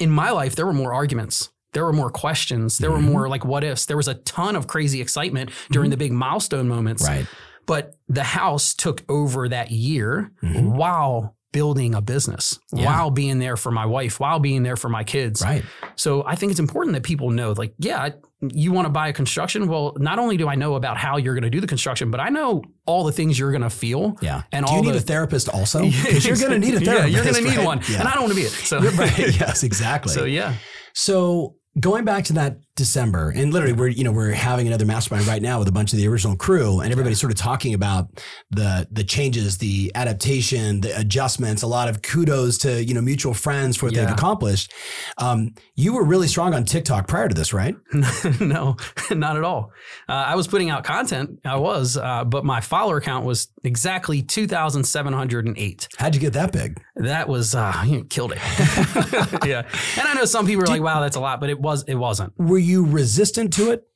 in 0.00 0.10
my 0.10 0.30
life, 0.30 0.54
there 0.56 0.66
were 0.66 0.72
more 0.72 0.92
arguments. 0.92 1.50
There 1.72 1.84
were 1.84 1.92
more 1.92 2.10
questions. 2.10 2.78
There 2.78 2.90
Mhm. 2.90 2.94
were 2.94 3.00
more 3.12 3.28
like 3.28 3.44
what 3.44 3.62
ifs. 3.64 3.86
There 3.86 3.96
was 3.96 4.08
a 4.08 4.14
ton 4.14 4.56
of 4.56 4.66
crazy 4.66 5.00
excitement 5.00 5.50
during 5.70 5.90
the 5.90 5.96
big 5.96 6.12
milestone 6.12 6.66
moments. 6.68 7.06
Right. 7.06 7.26
But 7.66 7.94
the 8.08 8.24
house 8.24 8.74
took 8.74 9.02
over 9.08 9.48
that 9.48 9.70
year 9.70 10.32
Mhm. 10.42 10.72
while 10.72 11.36
building 11.52 11.94
a 11.94 12.00
business, 12.00 12.58
Yeah. 12.72 12.86
while 12.86 13.10
being 13.10 13.38
there 13.38 13.56
for 13.56 13.70
my 13.70 13.86
wife, 13.86 14.18
while 14.20 14.38
being 14.40 14.62
there 14.62 14.76
for 14.76 14.88
my 14.88 15.04
kids. 15.04 15.42
Right. 15.42 15.64
So 15.96 16.24
I 16.26 16.34
think 16.36 16.50
it's 16.50 16.60
important 16.60 16.94
that 16.94 17.02
people 17.02 17.30
know, 17.30 17.52
like, 17.52 17.74
yeah, 17.78 18.10
you 18.42 18.72
want 18.72 18.86
to 18.86 18.90
buy 18.90 19.08
a 19.08 19.12
construction. 19.12 19.66
Well, 19.68 19.94
not 19.98 20.18
only 20.18 20.36
do 20.38 20.48
I 20.48 20.54
know 20.54 20.74
about 20.74 20.96
how 20.96 21.18
you're 21.18 21.34
going 21.34 21.42
to 21.44 21.50
do 21.50 21.60
the 21.60 21.66
construction, 21.66 22.10
but 22.10 22.20
I 22.20 22.30
know 22.30 22.62
all 22.86 23.04
the 23.04 23.12
things 23.12 23.38
you're 23.38 23.50
going 23.50 23.62
to 23.62 23.70
feel. 23.70 24.16
Yeah. 24.22 24.42
And 24.52 24.64
do 24.66 24.72
you 24.74 24.82
need 24.82 24.94
the- 24.94 24.98
a 24.98 25.00
therapist 25.00 25.48
also? 25.50 25.80
Because 25.90 26.26
you're 26.26 26.36
going 26.36 26.52
to 26.52 26.58
need 26.58 26.74
a 26.74 26.80
therapist. 26.80 27.08
Yeah, 27.08 27.22
you're 27.22 27.24
going 27.24 27.44
to 27.44 27.50
need 27.50 27.56
right? 27.58 27.66
one, 27.66 27.80
Yeah. 27.90 28.00
and 28.00 28.08
I 28.08 28.12
don't 28.14 28.22
want 28.22 28.32
to 28.34 28.40
be 28.40 28.46
it. 28.46 28.50
So 28.52 28.80
right. 28.80 29.18
Yes, 29.40 29.62
exactly. 29.62 30.12
So 30.14 30.24
yeah, 30.24 30.54
So 30.94 31.56
going 31.78 32.04
back 32.04 32.24
to 32.24 32.32
that 32.34 32.58
December, 32.76 33.30
and 33.30 33.52
literally 33.52 33.74
we're 33.74 33.88
you 33.88 34.04
know 34.04 34.12
we're 34.12 34.30
having 34.30 34.66
another 34.66 34.86
mastermind 34.86 35.26
right 35.26 35.42
now 35.42 35.58
with 35.58 35.68
a 35.68 35.72
bunch 35.72 35.92
of 35.92 35.98
the 35.98 36.08
original 36.08 36.36
crew, 36.36 36.80
and 36.80 36.92
everybody's 36.92 37.20
sort 37.20 37.32
of 37.32 37.38
talking 37.38 37.74
about 37.74 38.08
the 38.50 38.88
the 38.90 39.04
changes, 39.04 39.58
the 39.58 39.92
adaptation, 39.94 40.80
the 40.80 40.98
adjustments. 40.98 41.62
A 41.62 41.66
lot 41.66 41.88
of 41.88 42.02
kudos 42.02 42.58
to 42.58 42.82
you 42.82 42.94
know 42.94 43.02
mutual 43.02 43.34
friends 43.34 43.76
for 43.76 43.86
what 43.86 43.94
they've 43.94 44.10
accomplished. 44.10 44.72
Um, 45.18 45.54
you 45.74 45.92
were 45.92 46.04
really 46.04 46.28
strong 46.28 46.54
on 46.54 46.64
TikTok 46.64 47.08
prior 47.08 47.28
to 47.28 47.34
this, 47.34 47.52
right? 47.52 47.74
no, 48.40 48.76
not 49.10 49.36
at 49.36 49.44
all. 49.44 49.72
Uh, 50.08 50.12
I 50.12 50.36
was 50.36 50.46
putting 50.46 50.70
out 50.70 50.84
content. 50.84 51.40
I 51.44 51.56
was, 51.56 51.96
uh, 51.96 52.24
but 52.24 52.44
my 52.44 52.60
follower 52.60 53.00
count 53.00 53.26
was 53.26 53.48
exactly 53.64 54.22
two 54.22 54.46
thousand 54.46 54.84
seven 54.84 55.12
hundred 55.12 55.46
and 55.46 55.58
eight. 55.58 55.88
How'd 55.98 56.14
you 56.14 56.20
get 56.20 56.32
that 56.34 56.52
big? 56.52 56.80
That 56.96 57.28
was 57.28 57.54
uh, 57.54 57.82
you 57.86 58.04
killed 58.04 58.32
it. 58.32 58.38
yeah, 59.46 59.66
and 59.98 60.08
I 60.08 60.14
know 60.14 60.24
some 60.24 60.46
people 60.46 60.64
are 60.64 60.68
like, 60.68 60.82
"Wow, 60.82 61.00
that's 61.00 61.16
a 61.16 61.20
lot," 61.20 61.40
but 61.40 61.50
it 61.50 61.60
was. 61.60 61.84
It 61.84 61.96
wasn't. 61.96 62.32
Were 62.38 62.59
you 62.60 62.86
resistant 62.86 63.52
to 63.54 63.70
it? 63.70 63.86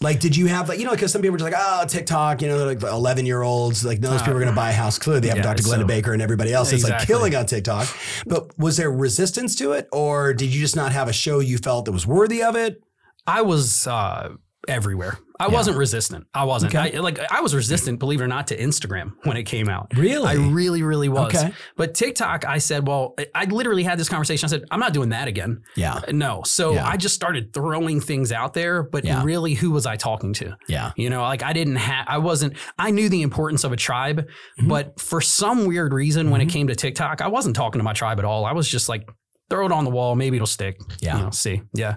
Like, 0.00 0.20
did 0.20 0.36
you 0.36 0.46
have 0.46 0.68
like 0.68 0.78
you 0.78 0.84
know 0.84 0.90
because 0.90 1.12
some 1.12 1.22
people 1.22 1.36
are 1.36 1.38
just 1.38 1.52
like, 1.52 1.60
oh, 1.64 1.86
TikTok, 1.86 2.42
you 2.42 2.48
know, 2.48 2.58
they're 2.58 2.74
like 2.74 2.82
eleven 2.82 3.24
year 3.24 3.42
olds, 3.42 3.84
like 3.84 4.00
no 4.00 4.10
those 4.10 4.22
people 4.22 4.36
are 4.36 4.40
going 4.40 4.52
to 4.52 4.56
buy 4.56 4.70
a 4.70 4.74
house. 4.74 4.98
Clearly, 4.98 5.20
they 5.20 5.28
have 5.28 5.36
yeah, 5.36 5.42
Dr. 5.42 5.62
Glenda 5.62 5.82
so- 5.82 5.86
Baker 5.86 6.12
and 6.12 6.22
everybody 6.22 6.52
else 6.52 6.70
that's 6.70 6.82
like 6.82 7.06
killing 7.06 7.34
on 7.36 7.46
TikTok. 7.46 7.88
But 8.26 8.58
was 8.58 8.78
there 8.78 8.90
resistance 8.90 9.54
to 9.56 9.72
it, 9.72 9.88
or 9.92 10.34
did 10.34 10.52
you 10.52 10.60
just 10.60 10.76
not 10.76 10.92
have 10.92 11.08
a 11.08 11.12
show 11.12 11.38
you 11.40 11.58
felt 11.58 11.84
that 11.84 11.92
was 11.92 12.06
worthy 12.06 12.42
of 12.42 12.56
it? 12.56 12.82
I 13.26 13.42
was 13.42 13.86
uh, 13.86 14.30
everywhere. 14.68 15.18
I 15.40 15.46
Yeah. 15.46 15.52
wasn't 15.54 15.76
resistant. 15.76 16.26
I 16.32 16.44
wasn't. 16.44 16.74
Okay. 16.74 16.96
I, 16.96 17.00
like 17.00 17.18
I 17.32 17.40
was 17.40 17.52
resistant, 17.54 17.98
believe 17.98 18.20
it 18.20 18.24
or 18.24 18.28
not, 18.28 18.46
to 18.48 18.56
Instagram 18.56 19.12
when 19.24 19.36
it 19.36 19.42
came 19.42 19.68
out. 19.68 19.88
Really? 19.96 20.26
I 20.28 20.34
really, 20.34 20.82
really 20.84 21.08
was. 21.08 21.34
Okay. 21.34 21.52
But 21.76 21.94
TikTok, 21.94 22.44
I 22.44 22.58
said, 22.58 22.86
well, 22.86 23.16
I 23.34 23.46
literally 23.46 23.82
had 23.82 23.98
this 23.98 24.08
conversation. 24.08 24.46
I 24.46 24.50
said, 24.50 24.64
I'm 24.70 24.78
not 24.78 24.92
doing 24.92 25.08
that 25.08 25.26
again. 25.26 25.62
yeah. 25.74 26.00
No. 26.12 26.42
So 26.44 26.74
Yeah. 26.74 26.86
I 26.86 26.96
just 26.96 27.14
started 27.16 27.52
throwing 27.52 28.00
things 28.00 28.30
out 28.30 28.54
there, 28.54 28.84
but 28.84 29.04
Yeah. 29.04 29.24
really, 29.24 29.54
who 29.54 29.72
was 29.72 29.84
I 29.84 29.96
talking 29.96 30.32
to? 30.34 30.56
Yeah. 30.68 30.92
You 30.96 31.10
know, 31.10 31.22
like 31.22 31.42
I 31.42 31.52
didn't 31.52 31.76
have, 31.76 32.04
I 32.08 32.18
wasn't, 32.18 32.56
I 32.78 32.92
knew 32.92 33.08
the 33.08 33.22
importance 33.22 33.64
of 33.64 33.72
a 33.72 33.76
tribe, 33.76 34.28
Mhm. 34.60 34.68
but 34.68 35.00
for 35.00 35.20
some 35.20 35.64
weird 35.66 35.92
reason, 35.92 36.30
when 36.30 36.40
it 36.40 36.46
Mhm. 36.48 36.52
came 36.52 36.66
to 36.68 36.76
TikTok, 36.76 37.20
I 37.20 37.26
wasn't 37.28 37.56
talking 37.56 37.80
to 37.80 37.84
my 37.84 37.94
tribe 37.94 38.20
at 38.20 38.24
all. 38.24 38.44
I 38.44 38.52
was 38.52 38.68
just 38.68 38.88
like, 38.88 39.08
throw 39.50 39.66
it 39.66 39.72
on 39.72 39.82
the 39.84 39.90
wall. 39.90 40.14
Maybe 40.14 40.36
it'll 40.36 40.46
stick. 40.46 40.78
Yeah. 41.00 41.16
You 41.18 41.24
know, 41.24 41.30
see. 41.30 41.62
Yeah. 41.74 41.96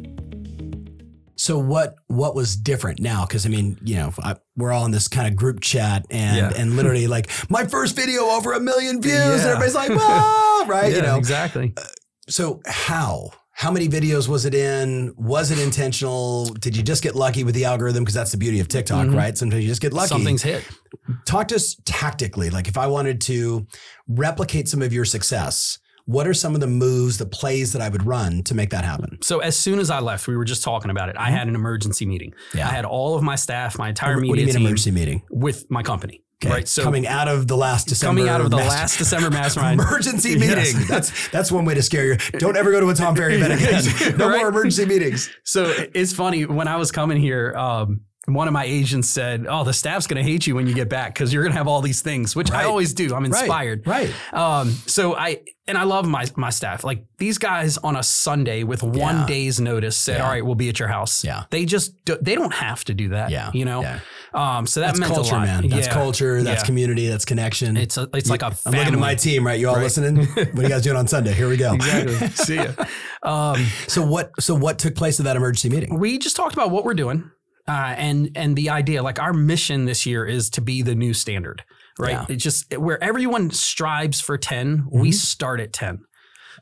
So 1.41 1.57
what 1.57 1.95
what 2.05 2.35
was 2.35 2.55
different 2.55 2.99
now? 2.99 3.25
Because 3.25 3.47
I 3.47 3.49
mean, 3.49 3.79
you 3.83 3.95
know, 3.95 4.13
I, 4.21 4.35
we're 4.55 4.71
all 4.71 4.85
in 4.85 4.91
this 4.91 5.07
kind 5.07 5.27
of 5.27 5.35
group 5.35 5.59
chat, 5.59 6.05
and 6.11 6.37
Yeah. 6.37 6.51
and 6.55 6.75
literally 6.75 7.07
like 7.07 7.31
my 7.49 7.65
first 7.65 7.95
video 7.95 8.25
over 8.25 8.53
a 8.53 8.59
million 8.59 9.01
views, 9.01 9.15
and 9.17 9.41
everybody's 9.49 9.73
like, 9.73 9.89
"Whoa!" 9.89 10.65
right? 10.67 10.91
you 10.91 10.97
Yeah, 10.97 11.01
know. 11.07 11.17
exactly. 11.17 11.73
So 12.29 12.61
how 12.67 13.31
how 13.53 13.71
many 13.71 13.87
videos 13.89 14.27
was 14.27 14.45
it 14.45 14.53
in? 14.53 15.15
Was 15.17 15.49
it 15.49 15.57
intentional? 15.57 16.45
Did 16.45 16.77
you 16.77 16.83
just 16.83 17.01
get 17.01 17.15
lucky 17.15 17.43
with 17.43 17.55
the 17.55 17.65
algorithm? 17.65 18.03
Because 18.03 18.13
that's 18.13 18.31
the 18.31 18.37
beauty 18.37 18.59
of 18.59 18.67
TikTok, 18.67 19.07
Mhm. 19.07 19.17
right? 19.17 19.35
Sometimes 19.35 19.63
you 19.63 19.67
just 19.69 19.81
get 19.81 19.93
lucky. 19.93 20.09
Something's 20.09 20.43
hit. 20.43 20.63
Talk 21.25 21.47
to 21.47 21.55
us 21.55 21.75
tactically. 21.85 22.51
Like 22.51 22.67
if 22.67 22.77
I 22.77 22.85
wanted 22.85 23.19
to 23.21 23.65
replicate 24.07 24.69
some 24.69 24.83
of 24.83 24.93
your 24.93 25.05
success, 25.05 25.79
what 26.05 26.27
are 26.27 26.33
some 26.33 26.55
of 26.55 26.61
the 26.61 26.67
moves, 26.67 27.17
the 27.17 27.25
plays 27.25 27.73
that 27.73 27.81
I 27.81 27.89
would 27.89 28.05
run 28.05 28.43
to 28.43 28.55
make 28.55 28.69
that 28.71 28.83
happen? 28.83 29.17
So 29.21 29.39
as 29.39 29.57
soon 29.57 29.79
as 29.79 29.89
I 29.89 29.99
left, 29.99 30.27
we 30.27 30.35
were 30.35 30.45
just 30.45 30.63
talking 30.63 30.91
about 30.91 31.09
it. 31.09 31.15
I 31.17 31.31
had 31.31 31.47
an 31.47 31.55
emergency 31.55 32.05
meeting. 32.05 32.31
Mm-hmm. 32.31 32.57
Yeah. 32.57 32.67
I 32.67 32.71
had 32.71 32.85
all 32.85 33.15
of 33.15 33.23
my 33.23 33.35
staff, 33.35 33.77
my 33.77 33.89
entire 33.89 34.15
meeting. 34.17 34.29
what 34.29 34.35
media 34.37 34.53
do 34.53 34.59
you 34.59 34.65
mean 34.65 34.65
team 34.65 34.67
emergency 34.67 34.91
meeting? 34.91 35.21
with 35.29 35.69
my 35.69 35.83
company. 35.83 36.23
Okay. 36.43 36.51
Right. 36.51 36.67
So 36.67 36.81
coming 36.81 37.05
out 37.05 37.27
of 37.27 37.47
the 37.47 37.55
last 37.55 37.87
December, 37.87 38.21
coming 38.21 38.29
out 38.33 38.41
of 38.41 38.49
the 38.49 38.57
master- 38.57 38.69
last 38.71 38.97
December 38.97 39.29
mastermind. 39.39 39.79
emergency 39.79 40.31
Yes. 40.31 40.73
meeting. 40.73 40.87
That's 40.87 41.29
that's 41.29 41.51
one 41.51 41.65
way 41.65 41.75
to 41.75 41.83
scare 41.83 42.07
you. 42.07 42.17
Don't 42.39 42.57
ever 42.57 42.71
go 42.71 42.79
to 42.79 42.89
a 42.89 42.95
Tom 42.95 43.15
Ferry 43.15 43.35
event 43.35 43.53
again. 44.01 44.17
No 44.17 44.27
Right? 44.27 44.37
more 44.39 44.47
emergency 44.49 44.87
meetings. 44.87 45.29
So 45.43 45.71
it's 45.93 46.13
funny 46.13 46.45
when 46.47 46.67
I 46.67 46.77
was 46.77 46.91
coming 46.91 47.17
here. 47.21 47.53
Um, 47.55 48.01
one 48.27 48.47
of 48.47 48.53
my 48.53 48.65
agents 48.65 49.09
said, 49.09 49.45
"Oh, 49.49 49.63
the 49.63 49.73
staff's 49.73 50.05
going 50.07 50.23
to 50.23 50.29
hate 50.31 50.45
you 50.47 50.55
when 50.55 50.67
you 50.67 50.73
get 50.73 50.89
back 50.89 51.13
because 51.13 51.33
you're 51.33 51.43
going 51.43 51.53
to 51.53 51.57
have 51.57 51.67
all 51.67 51.81
these 51.81 52.01
things," 52.01 52.35
which 52.35 52.49
Right. 52.51 52.61
I 52.65 52.65
always 52.65 52.93
do. 52.93 53.13
I'm 53.15 53.25
inspired. 53.25 53.85
Right. 53.87 54.13
Um, 54.33 54.71
so 54.85 55.15
I 55.15 55.41
and 55.67 55.77
I 55.77 55.83
love 55.83 56.07
my 56.07 56.25
my 56.35 56.49
staff. 56.51 56.83
Like 56.83 57.05
these 57.17 57.37
guys 57.39 57.77
on 57.79 57.95
a 57.95 58.03
Sunday 58.03 58.63
with 58.63 58.83
one 58.83 58.95
Yeah. 59.19 59.25
day's 59.25 59.59
notice 59.59 59.97
said, 59.97 60.17
Yeah. 60.17 60.23
"All 60.25 60.29
right, 60.31 60.45
we'll 60.45 60.55
be 60.55 60.69
at 60.69 60.77
your 60.79 60.87
house." 60.87 61.23
Yeah. 61.23 61.43
They 61.49 61.65
just 61.65 62.03
do, 62.05 62.17
they 62.21 62.35
don't 62.35 62.53
have 62.53 62.83
to 62.85 62.93
do 62.93 63.09
that. 63.09 63.31
Yeah. 63.31 63.49
You 63.53 63.65
know. 63.65 63.81
Yeah. 63.81 63.99
Um, 64.33 64.65
so 64.67 64.79
that 64.79 64.87
That's 64.87 64.99
meant 64.99 65.13
culture, 65.13 65.35
a 65.35 65.39
lot. 65.39 65.45
man. 65.47 65.67
That's 65.69 65.87
culture. 65.87 66.41
That's 66.43 66.63
community. 66.63 67.07
That's 67.09 67.25
connection. 67.25 67.75
It's 67.75 67.97
a, 67.97 68.07
it's 68.13 68.29
like 68.29 68.43
a 68.43 68.55
I'm 68.65 68.71
looking 68.73 68.93
at 68.93 68.99
my 68.99 69.15
team, 69.15 69.45
right? 69.45 69.59
You 69.59 69.67
all 69.67 69.75
Right. 69.75 69.81
listening? 69.83 70.25
What 70.27 70.59
are 70.59 70.61
you 70.63 70.69
guys 70.69 70.83
doing 70.83 70.95
on 70.95 71.07
Sunday? 71.07 71.33
Here 71.33 71.49
we 71.49 71.57
go. 71.57 71.73
Exactly. 71.73 72.27
See 72.29 72.55
ya. 72.55 72.67
Um, 73.23 73.65
So 73.87 74.03
what? 74.05 74.31
So 74.39 74.55
what 74.55 74.79
took 74.79 74.95
place 74.95 75.19
at 75.19 75.25
that 75.25 75.35
emergency 75.35 75.69
meeting? 75.69 75.99
we 75.99 76.17
just 76.17 76.35
talked 76.35 76.53
about 76.53 76.71
what 76.71 76.85
we're 76.85 76.93
doing, 76.95 77.29
uh, 77.67 77.93
and 77.97 78.29
and 78.35 78.55
the 78.55 78.69
idea. 78.69 79.03
Like 79.03 79.19
our 79.19 79.33
mission 79.33 79.85
this 79.85 80.05
year 80.05 80.25
is 80.25 80.49
to 80.51 80.61
be 80.61 80.81
the 80.81 80.95
new 80.95 81.13
standard, 81.13 81.63
right? 81.99 82.11
Yeah. 82.11 82.25
It 82.29 82.37
just 82.37 82.77
where 82.77 83.01
everyone 83.03 83.51
strives 83.51 84.21
for 84.21 84.37
10 84.37 84.87
we 84.91 85.09
Mhm. 85.09 85.13
start 85.13 85.59
at 85.59 85.73
ten. 85.73 85.99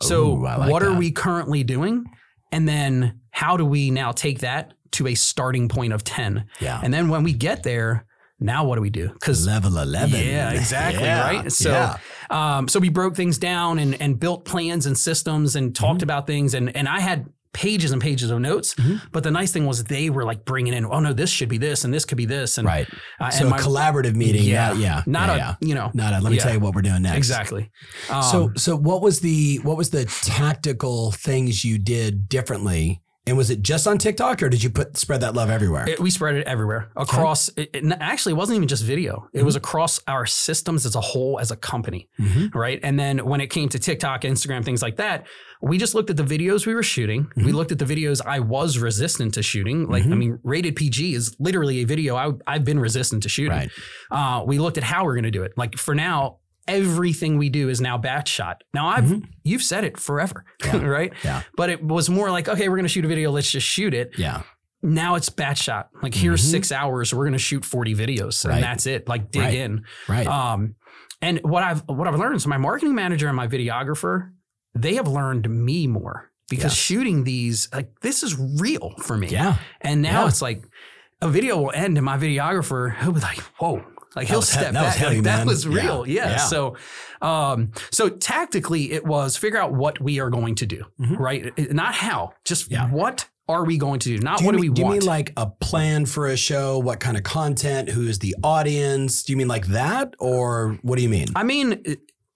So 0.02 0.38
Ooh, 0.38 0.44
like 0.44 0.70
what 0.70 0.84
are 0.84 0.94
we 0.94 1.12
currently 1.12 1.64
doing, 1.64 2.06
and 2.52 2.68
then 2.68 3.20
how 3.32 3.58
do 3.58 3.66
we 3.66 3.92
now 3.92 4.12
take 4.12 4.40
that 4.40 4.74
to 4.92 5.08
a 5.08 5.16
starting 5.16 5.68
point 5.70 5.94
of 5.94 6.04
ten? 6.04 6.46
Yeah. 6.60 6.80
And 6.84 6.94
then 6.94 7.10
when 7.10 7.24
we 7.24 7.34
get 7.34 7.64
there, 7.64 8.06
now 8.40 8.64
what 8.66 8.76
do 8.76 8.82
we 8.82 8.90
do? 8.90 9.10
Because 9.10 9.46
Level 9.46 9.78
eleven. 9.78 10.26
Yeah, 10.26 10.52
exactly, 10.52 11.04
Yeah. 11.12 11.22
right? 11.22 11.52
So- 11.52 11.72
yeah. 11.72 11.98
um, 12.30 12.68
so 12.70 12.80
we 12.80 12.90
broke 12.90 13.16
things 13.16 13.38
down 13.38 13.78
and 13.80 14.02
and 14.02 14.18
built 14.20 14.46
plans 14.46 14.86
and 14.86 14.98
systems 14.98 15.56
and 15.56 15.74
Mm-hmm. 15.74 15.86
talked 15.86 16.02
about 16.04 16.28
things 16.28 16.54
and 16.54 16.74
and 16.76 16.88
I 16.88 17.00
had 17.02 17.26
pages 17.54 17.92
and 17.92 18.02
pages 18.02 18.30
of 18.30 18.40
notes. 18.40 18.76
Mhm. 18.76 19.02
But 19.12 19.24
the 19.24 19.32
nice 19.32 19.52
thing 19.52 19.66
was 19.66 19.84
they 19.86 20.10
were 20.10 20.24
like 20.24 20.46
bringing 20.46 20.74
in, 20.74 20.86
oh 20.86 21.00
no, 21.00 21.14
this 21.14 21.30
should 21.30 21.50
be 21.50 21.58
this 21.58 21.84
and 21.84 21.94
this 21.94 22.06
could 22.06 22.18
be 22.18 22.26
this 22.26 22.58
and 22.58 22.66
right. 22.68 22.88
uh, 23.20 23.30
So 23.32 23.46
and 23.48 23.56
a 23.56 23.58
collaborative 23.58 24.16
meeting. 24.16 24.44
Yeah. 24.44 24.74
Yeah. 24.74 25.04
not 25.08 25.30
yeah, 25.30 25.34
a 25.34 25.38
yeah. 25.38 25.56
you 25.62 25.76
know 25.76 25.90
Not 25.94 26.14
a. 26.14 26.20
Let 26.22 26.30
me 26.30 26.38
yeah. 26.38 26.44
tell 26.44 26.54
you 26.54 26.60
what 26.60 26.76
we're 26.76 26.82
doing 26.84 27.02
next. 27.02 27.18
exactly. 27.18 27.72
Um, 28.10 28.24
so 28.24 28.52
so 28.56 28.76
what 28.78 29.02
was 29.02 29.22
the 29.22 29.58
what 29.64 29.78
was 29.78 29.90
the 29.90 30.06
tactical 30.24 31.12
things 31.12 31.66
you 31.66 31.78
did 31.80 32.30
differently? 32.30 33.02
And 33.30 33.38
was 33.38 33.50
it 33.52 33.62
just 33.62 33.86
on 33.88 33.98
TikTok 34.00 34.42
or 34.42 34.50
did 34.50 34.64
you 34.64 34.70
put 34.72 34.98
spread 34.98 35.22
that 35.22 35.36
love 35.36 35.50
everywhere? 35.52 35.88
It- 35.88 36.00
we 36.00 36.10
spread 36.10 36.36
it 36.36 36.48
everywhere 36.48 36.90
across. 36.98 37.48
It, 37.50 37.70
it- 37.74 37.98
actually, 38.00 38.32
it 38.34 38.38
wasn't 38.38 38.56
even 38.58 38.68
just 38.68 38.84
video. 38.84 39.28
It 39.34 39.38
Mm-hmm. 39.38 39.46
was 39.46 39.56
across 39.56 40.00
our 40.08 40.26
systems 40.26 40.86
as 40.86 40.96
a 40.96 41.02
whole, 41.02 41.40
as 41.40 41.52
a 41.52 41.56
company, 41.56 42.10
Mhm. 42.20 42.54
right? 42.56 42.80
And 42.84 43.00
then 43.00 43.20
when 43.26 43.40
it 43.40 43.48
came 43.48 43.70
to 43.70 43.80
TikTok, 43.80 44.22
Instagram, 44.24 44.66
things 44.66 44.82
like 44.82 44.96
that, 44.98 45.28
we 45.62 45.78
just 45.78 45.94
looked 45.94 46.10
at 46.10 46.18
the 46.18 46.24
videos 46.24 46.66
we 46.66 46.74
were 46.74 46.82
shooting. 46.84 47.28
We 47.36 47.44
Mhm. 47.44 47.54
looked 47.54 47.72
at 47.72 47.78
the 47.80 47.86
videos 47.86 48.20
I 48.26 48.40
was 48.40 48.80
resistant 48.80 49.36
to 49.36 49.44
shooting. 49.44 49.88
Like, 49.88 50.04
I 50.04 50.08
Mhm. 50.08 50.18
mean, 50.18 50.40
rated 50.44 50.76
PG 50.76 51.14
is 51.14 51.36
literally 51.40 51.82
a 51.82 51.86
video 51.86 52.16
I, 52.16 52.32
I've 52.48 52.64
been 52.66 52.80
resistant 52.80 53.22
to 53.24 53.30
shooting. 53.30 53.52
Right. 53.52 53.70
Uh, 54.10 54.44
we 54.46 54.58
looked 54.58 54.78
at 54.78 54.84
how 54.84 55.06
we're 55.06 55.16
going 55.16 55.24
to 55.26 55.32
do 55.32 55.44
it. 55.44 55.54
Like 55.56 55.78
for 55.78 55.94
now, 55.94 56.38
everything 56.68 57.38
we 57.38 57.50
do 57.50 57.70
is 57.70 57.82
now 57.82 57.98
batch 57.98 58.28
shot. 58.30 58.64
Now 58.74 58.88
I've 58.88 59.06
Mhm. 59.06 59.24
you've 59.44 59.64
said 59.64 59.84
it 59.84 59.98
forever, 59.98 60.46
Yeah. 60.66 60.78
right? 60.84 61.14
Yeah. 61.24 61.42
But 61.58 61.70
it 61.70 61.84
was 61.84 62.10
more 62.10 62.30
like, 62.32 62.48
okay, 62.48 62.70
we're 62.70 62.76
going 62.76 62.84
to 62.86 62.90
shoot 62.90 63.06
a 63.06 63.08
video. 63.08 63.32
Let's 63.32 63.50
just 63.52 63.66
shoot 63.68 63.94
it 63.94 64.12
Yeah. 64.18 64.44
now 64.84 65.16
it's 65.16 65.30
batch 65.30 65.64
shot. 65.64 65.90
Like 66.04 66.14
here's 66.14 66.42
Mhm. 66.46 66.52
six 66.52 66.72
hours. 66.72 67.14
We're 67.14 67.26
gonna 67.26 67.38
shoot 67.38 67.66
40 67.66 67.96
videos 67.96 68.46
Right. 68.46 68.56
and 68.56 68.64
that's 68.64 68.86
it. 68.86 69.08
Like 69.10 69.32
dig 69.32 69.42
Right. 69.42 69.54
in. 69.56 69.84
Right. 70.08 70.28
Um, 70.28 70.76
and 71.22 71.40
what 71.44 71.64
I've 71.64 71.82
what 71.88 72.08
I've 72.08 72.18
learned, 72.18 72.42
so 72.42 72.50
my 72.50 72.58
marketing 72.58 72.96
manager 72.96 73.28
and 73.28 73.36
my 73.36 73.48
videographer, 73.48 74.30
they 74.76 74.96
have 74.96 75.08
learned 75.08 75.50
me 75.50 75.88
more 75.88 76.32
because 76.50 76.72
Yes. 76.72 76.76
shooting 76.78 77.24
these, 77.26 77.68
like 77.74 77.90
this 78.02 78.24
is 78.24 78.38
real 78.40 78.94
for 79.02 79.18
me. 79.18 79.28
yeah. 79.28 79.56
And 79.82 80.02
now 80.02 80.22
Yeah. 80.22 80.28
it's 80.30 80.42
like 80.42 80.64
a 81.22 81.28
video 81.30 81.58
will 81.58 81.72
end 81.76 81.98
and 81.98 82.06
my 82.06 82.18
videographer, 82.18 82.96
he'll 83.02 83.12
be 83.12 83.20
like, 83.20 83.40
whoa. 83.60 83.84
Like 84.16 84.28
That 84.28 84.32
he'll 84.34 84.40
was 84.40 84.50
step 84.50 84.74
that 84.74 84.84
was 84.84 84.94
back. 84.94 84.96
heavy, 84.96 85.16
like, 85.18 85.24
that 85.26 85.46
was 85.46 85.68
real. 85.68 86.08
Yeah. 86.08 86.32
Yeah. 86.32 86.38
So 86.38 86.76
um, 87.22 87.72
so 87.92 88.10
tactically 88.10 88.92
it 88.92 89.06
was 89.06 89.38
figure 89.38 89.60
out 89.60 89.74
what 89.74 90.00
we 90.02 90.20
are 90.20 90.30
going 90.30 90.56
to 90.56 90.66
do, 90.66 90.84
Mhm. 91.00 91.20
right? 91.20 91.72
Not 91.74 91.94
how, 91.94 92.34
just 92.46 92.72
Yeah. 92.72 92.90
what 92.90 93.26
are 93.48 93.66
we 93.66 93.78
going 93.78 94.00
to 94.00 94.16
do? 94.16 94.22
Not 94.24 94.38
Do 94.38 94.44
you 94.44 94.48
what 94.48 94.52
do 94.54 94.62
mean, 94.62 94.72
we 94.72 94.76
do 94.76 94.80
you 94.82 94.86
want. 94.86 95.00
mean 95.00 95.06
like 95.08 95.34
a 95.38 95.48
plan 95.48 96.06
for 96.06 96.28
a 96.28 96.38
show? 96.38 96.78
What 96.80 97.00
kind 97.00 97.18
of 97.18 97.24
content? 97.24 97.90
Who 97.90 98.08
is 98.08 98.20
the 98.20 98.36
audience? 98.44 99.24
Do 99.24 99.34
you 99.34 99.38
mean 99.38 99.48
like 99.48 99.68
that, 99.68 100.14
or 100.20 100.78
what 100.82 100.98
do 100.98 101.02
you 101.04 101.10
mean? 101.10 101.28
I 101.36 101.44
mean, 101.44 101.84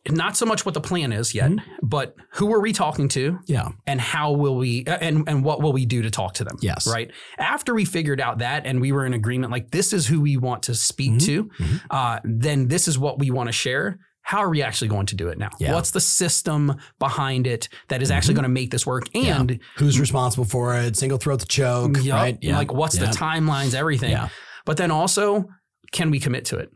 not 0.10 0.36
so 0.36 0.46
much 0.46 0.66
what 0.66 0.74
the 0.74 0.82
plan 0.82 1.12
is 1.14 1.34
yet, 1.34 1.50
Mm-hmm. 1.52 1.88
but 1.88 2.16
who 2.34 2.54
are 2.54 2.60
we 2.60 2.74
talking 2.74 3.08
to 3.10 3.40
yeah. 3.48 3.70
and 3.88 4.02
how 4.02 4.32
will 4.34 4.58
we 4.58 4.84
and 4.86 5.28
and 5.30 5.44
what 5.46 5.62
will 5.62 5.72
we 5.74 5.86
do 5.86 6.02
to 6.02 6.10
talk 6.12 6.34
to 6.36 6.44
them? 6.44 6.58
Yes. 6.62 6.86
Right. 6.88 7.12
After 7.38 7.74
we 7.74 7.86
figured 7.86 8.20
out 8.20 8.40
that 8.40 8.66
and 8.66 8.82
we 8.82 8.92
were 8.92 9.06
in 9.06 9.14
agreement, 9.14 9.52
like 9.52 9.72
this 9.72 9.94
is 9.94 10.08
who 10.08 10.20
we 10.22 10.36
want 10.38 10.64
to 10.64 10.76
speak 10.76 11.12
Mhm. 11.14 11.26
to, 11.26 11.44
Mhm. 11.46 11.82
uh, 11.90 12.20
then 12.26 12.68
this 12.68 12.88
is 12.88 13.00
what 13.00 13.18
we 13.20 13.32
want 13.32 13.48
to 13.48 13.54
share. 13.54 13.98
How 14.26 14.40
are 14.40 14.50
we 14.50 14.62
actually 14.62 14.88
going 14.88 15.06
to 15.08 15.16
do 15.16 15.28
it 15.28 15.38
now? 15.38 15.50
Yeah. 15.60 15.74
What's 15.74 15.92
the 15.92 16.00
system 16.02 16.76
behind 17.00 17.46
it 17.46 17.68
that 17.90 18.02
is 18.02 18.10
actually 18.12 18.34
Mhm. 18.34 18.38
going 18.38 18.44
to 18.44 18.50
make 18.62 18.72
this 18.72 18.86
work? 18.86 19.04
Yeah. 19.14 19.40
And 19.40 19.60
Who's 19.78 20.00
responsible 20.00 20.46
for 20.46 20.76
it? 20.78 20.96
Single 20.98 21.18
throat 21.18 21.42
to 21.42 21.46
choke, 21.46 21.98
Yup, 22.04 22.16
right? 22.18 22.38
Yeah. 22.42 22.58
like 22.58 22.74
what's 22.74 22.98
Yeah. 22.98 23.06
the 23.06 23.18
timelines, 23.18 23.74
everything. 23.74 24.12
Yeah. 24.12 24.30
But 24.66 24.78
then 24.78 24.92
also, 24.92 25.46
can 25.92 26.10
we 26.10 26.20
commit 26.22 26.46
to 26.46 26.58
it? 26.58 26.70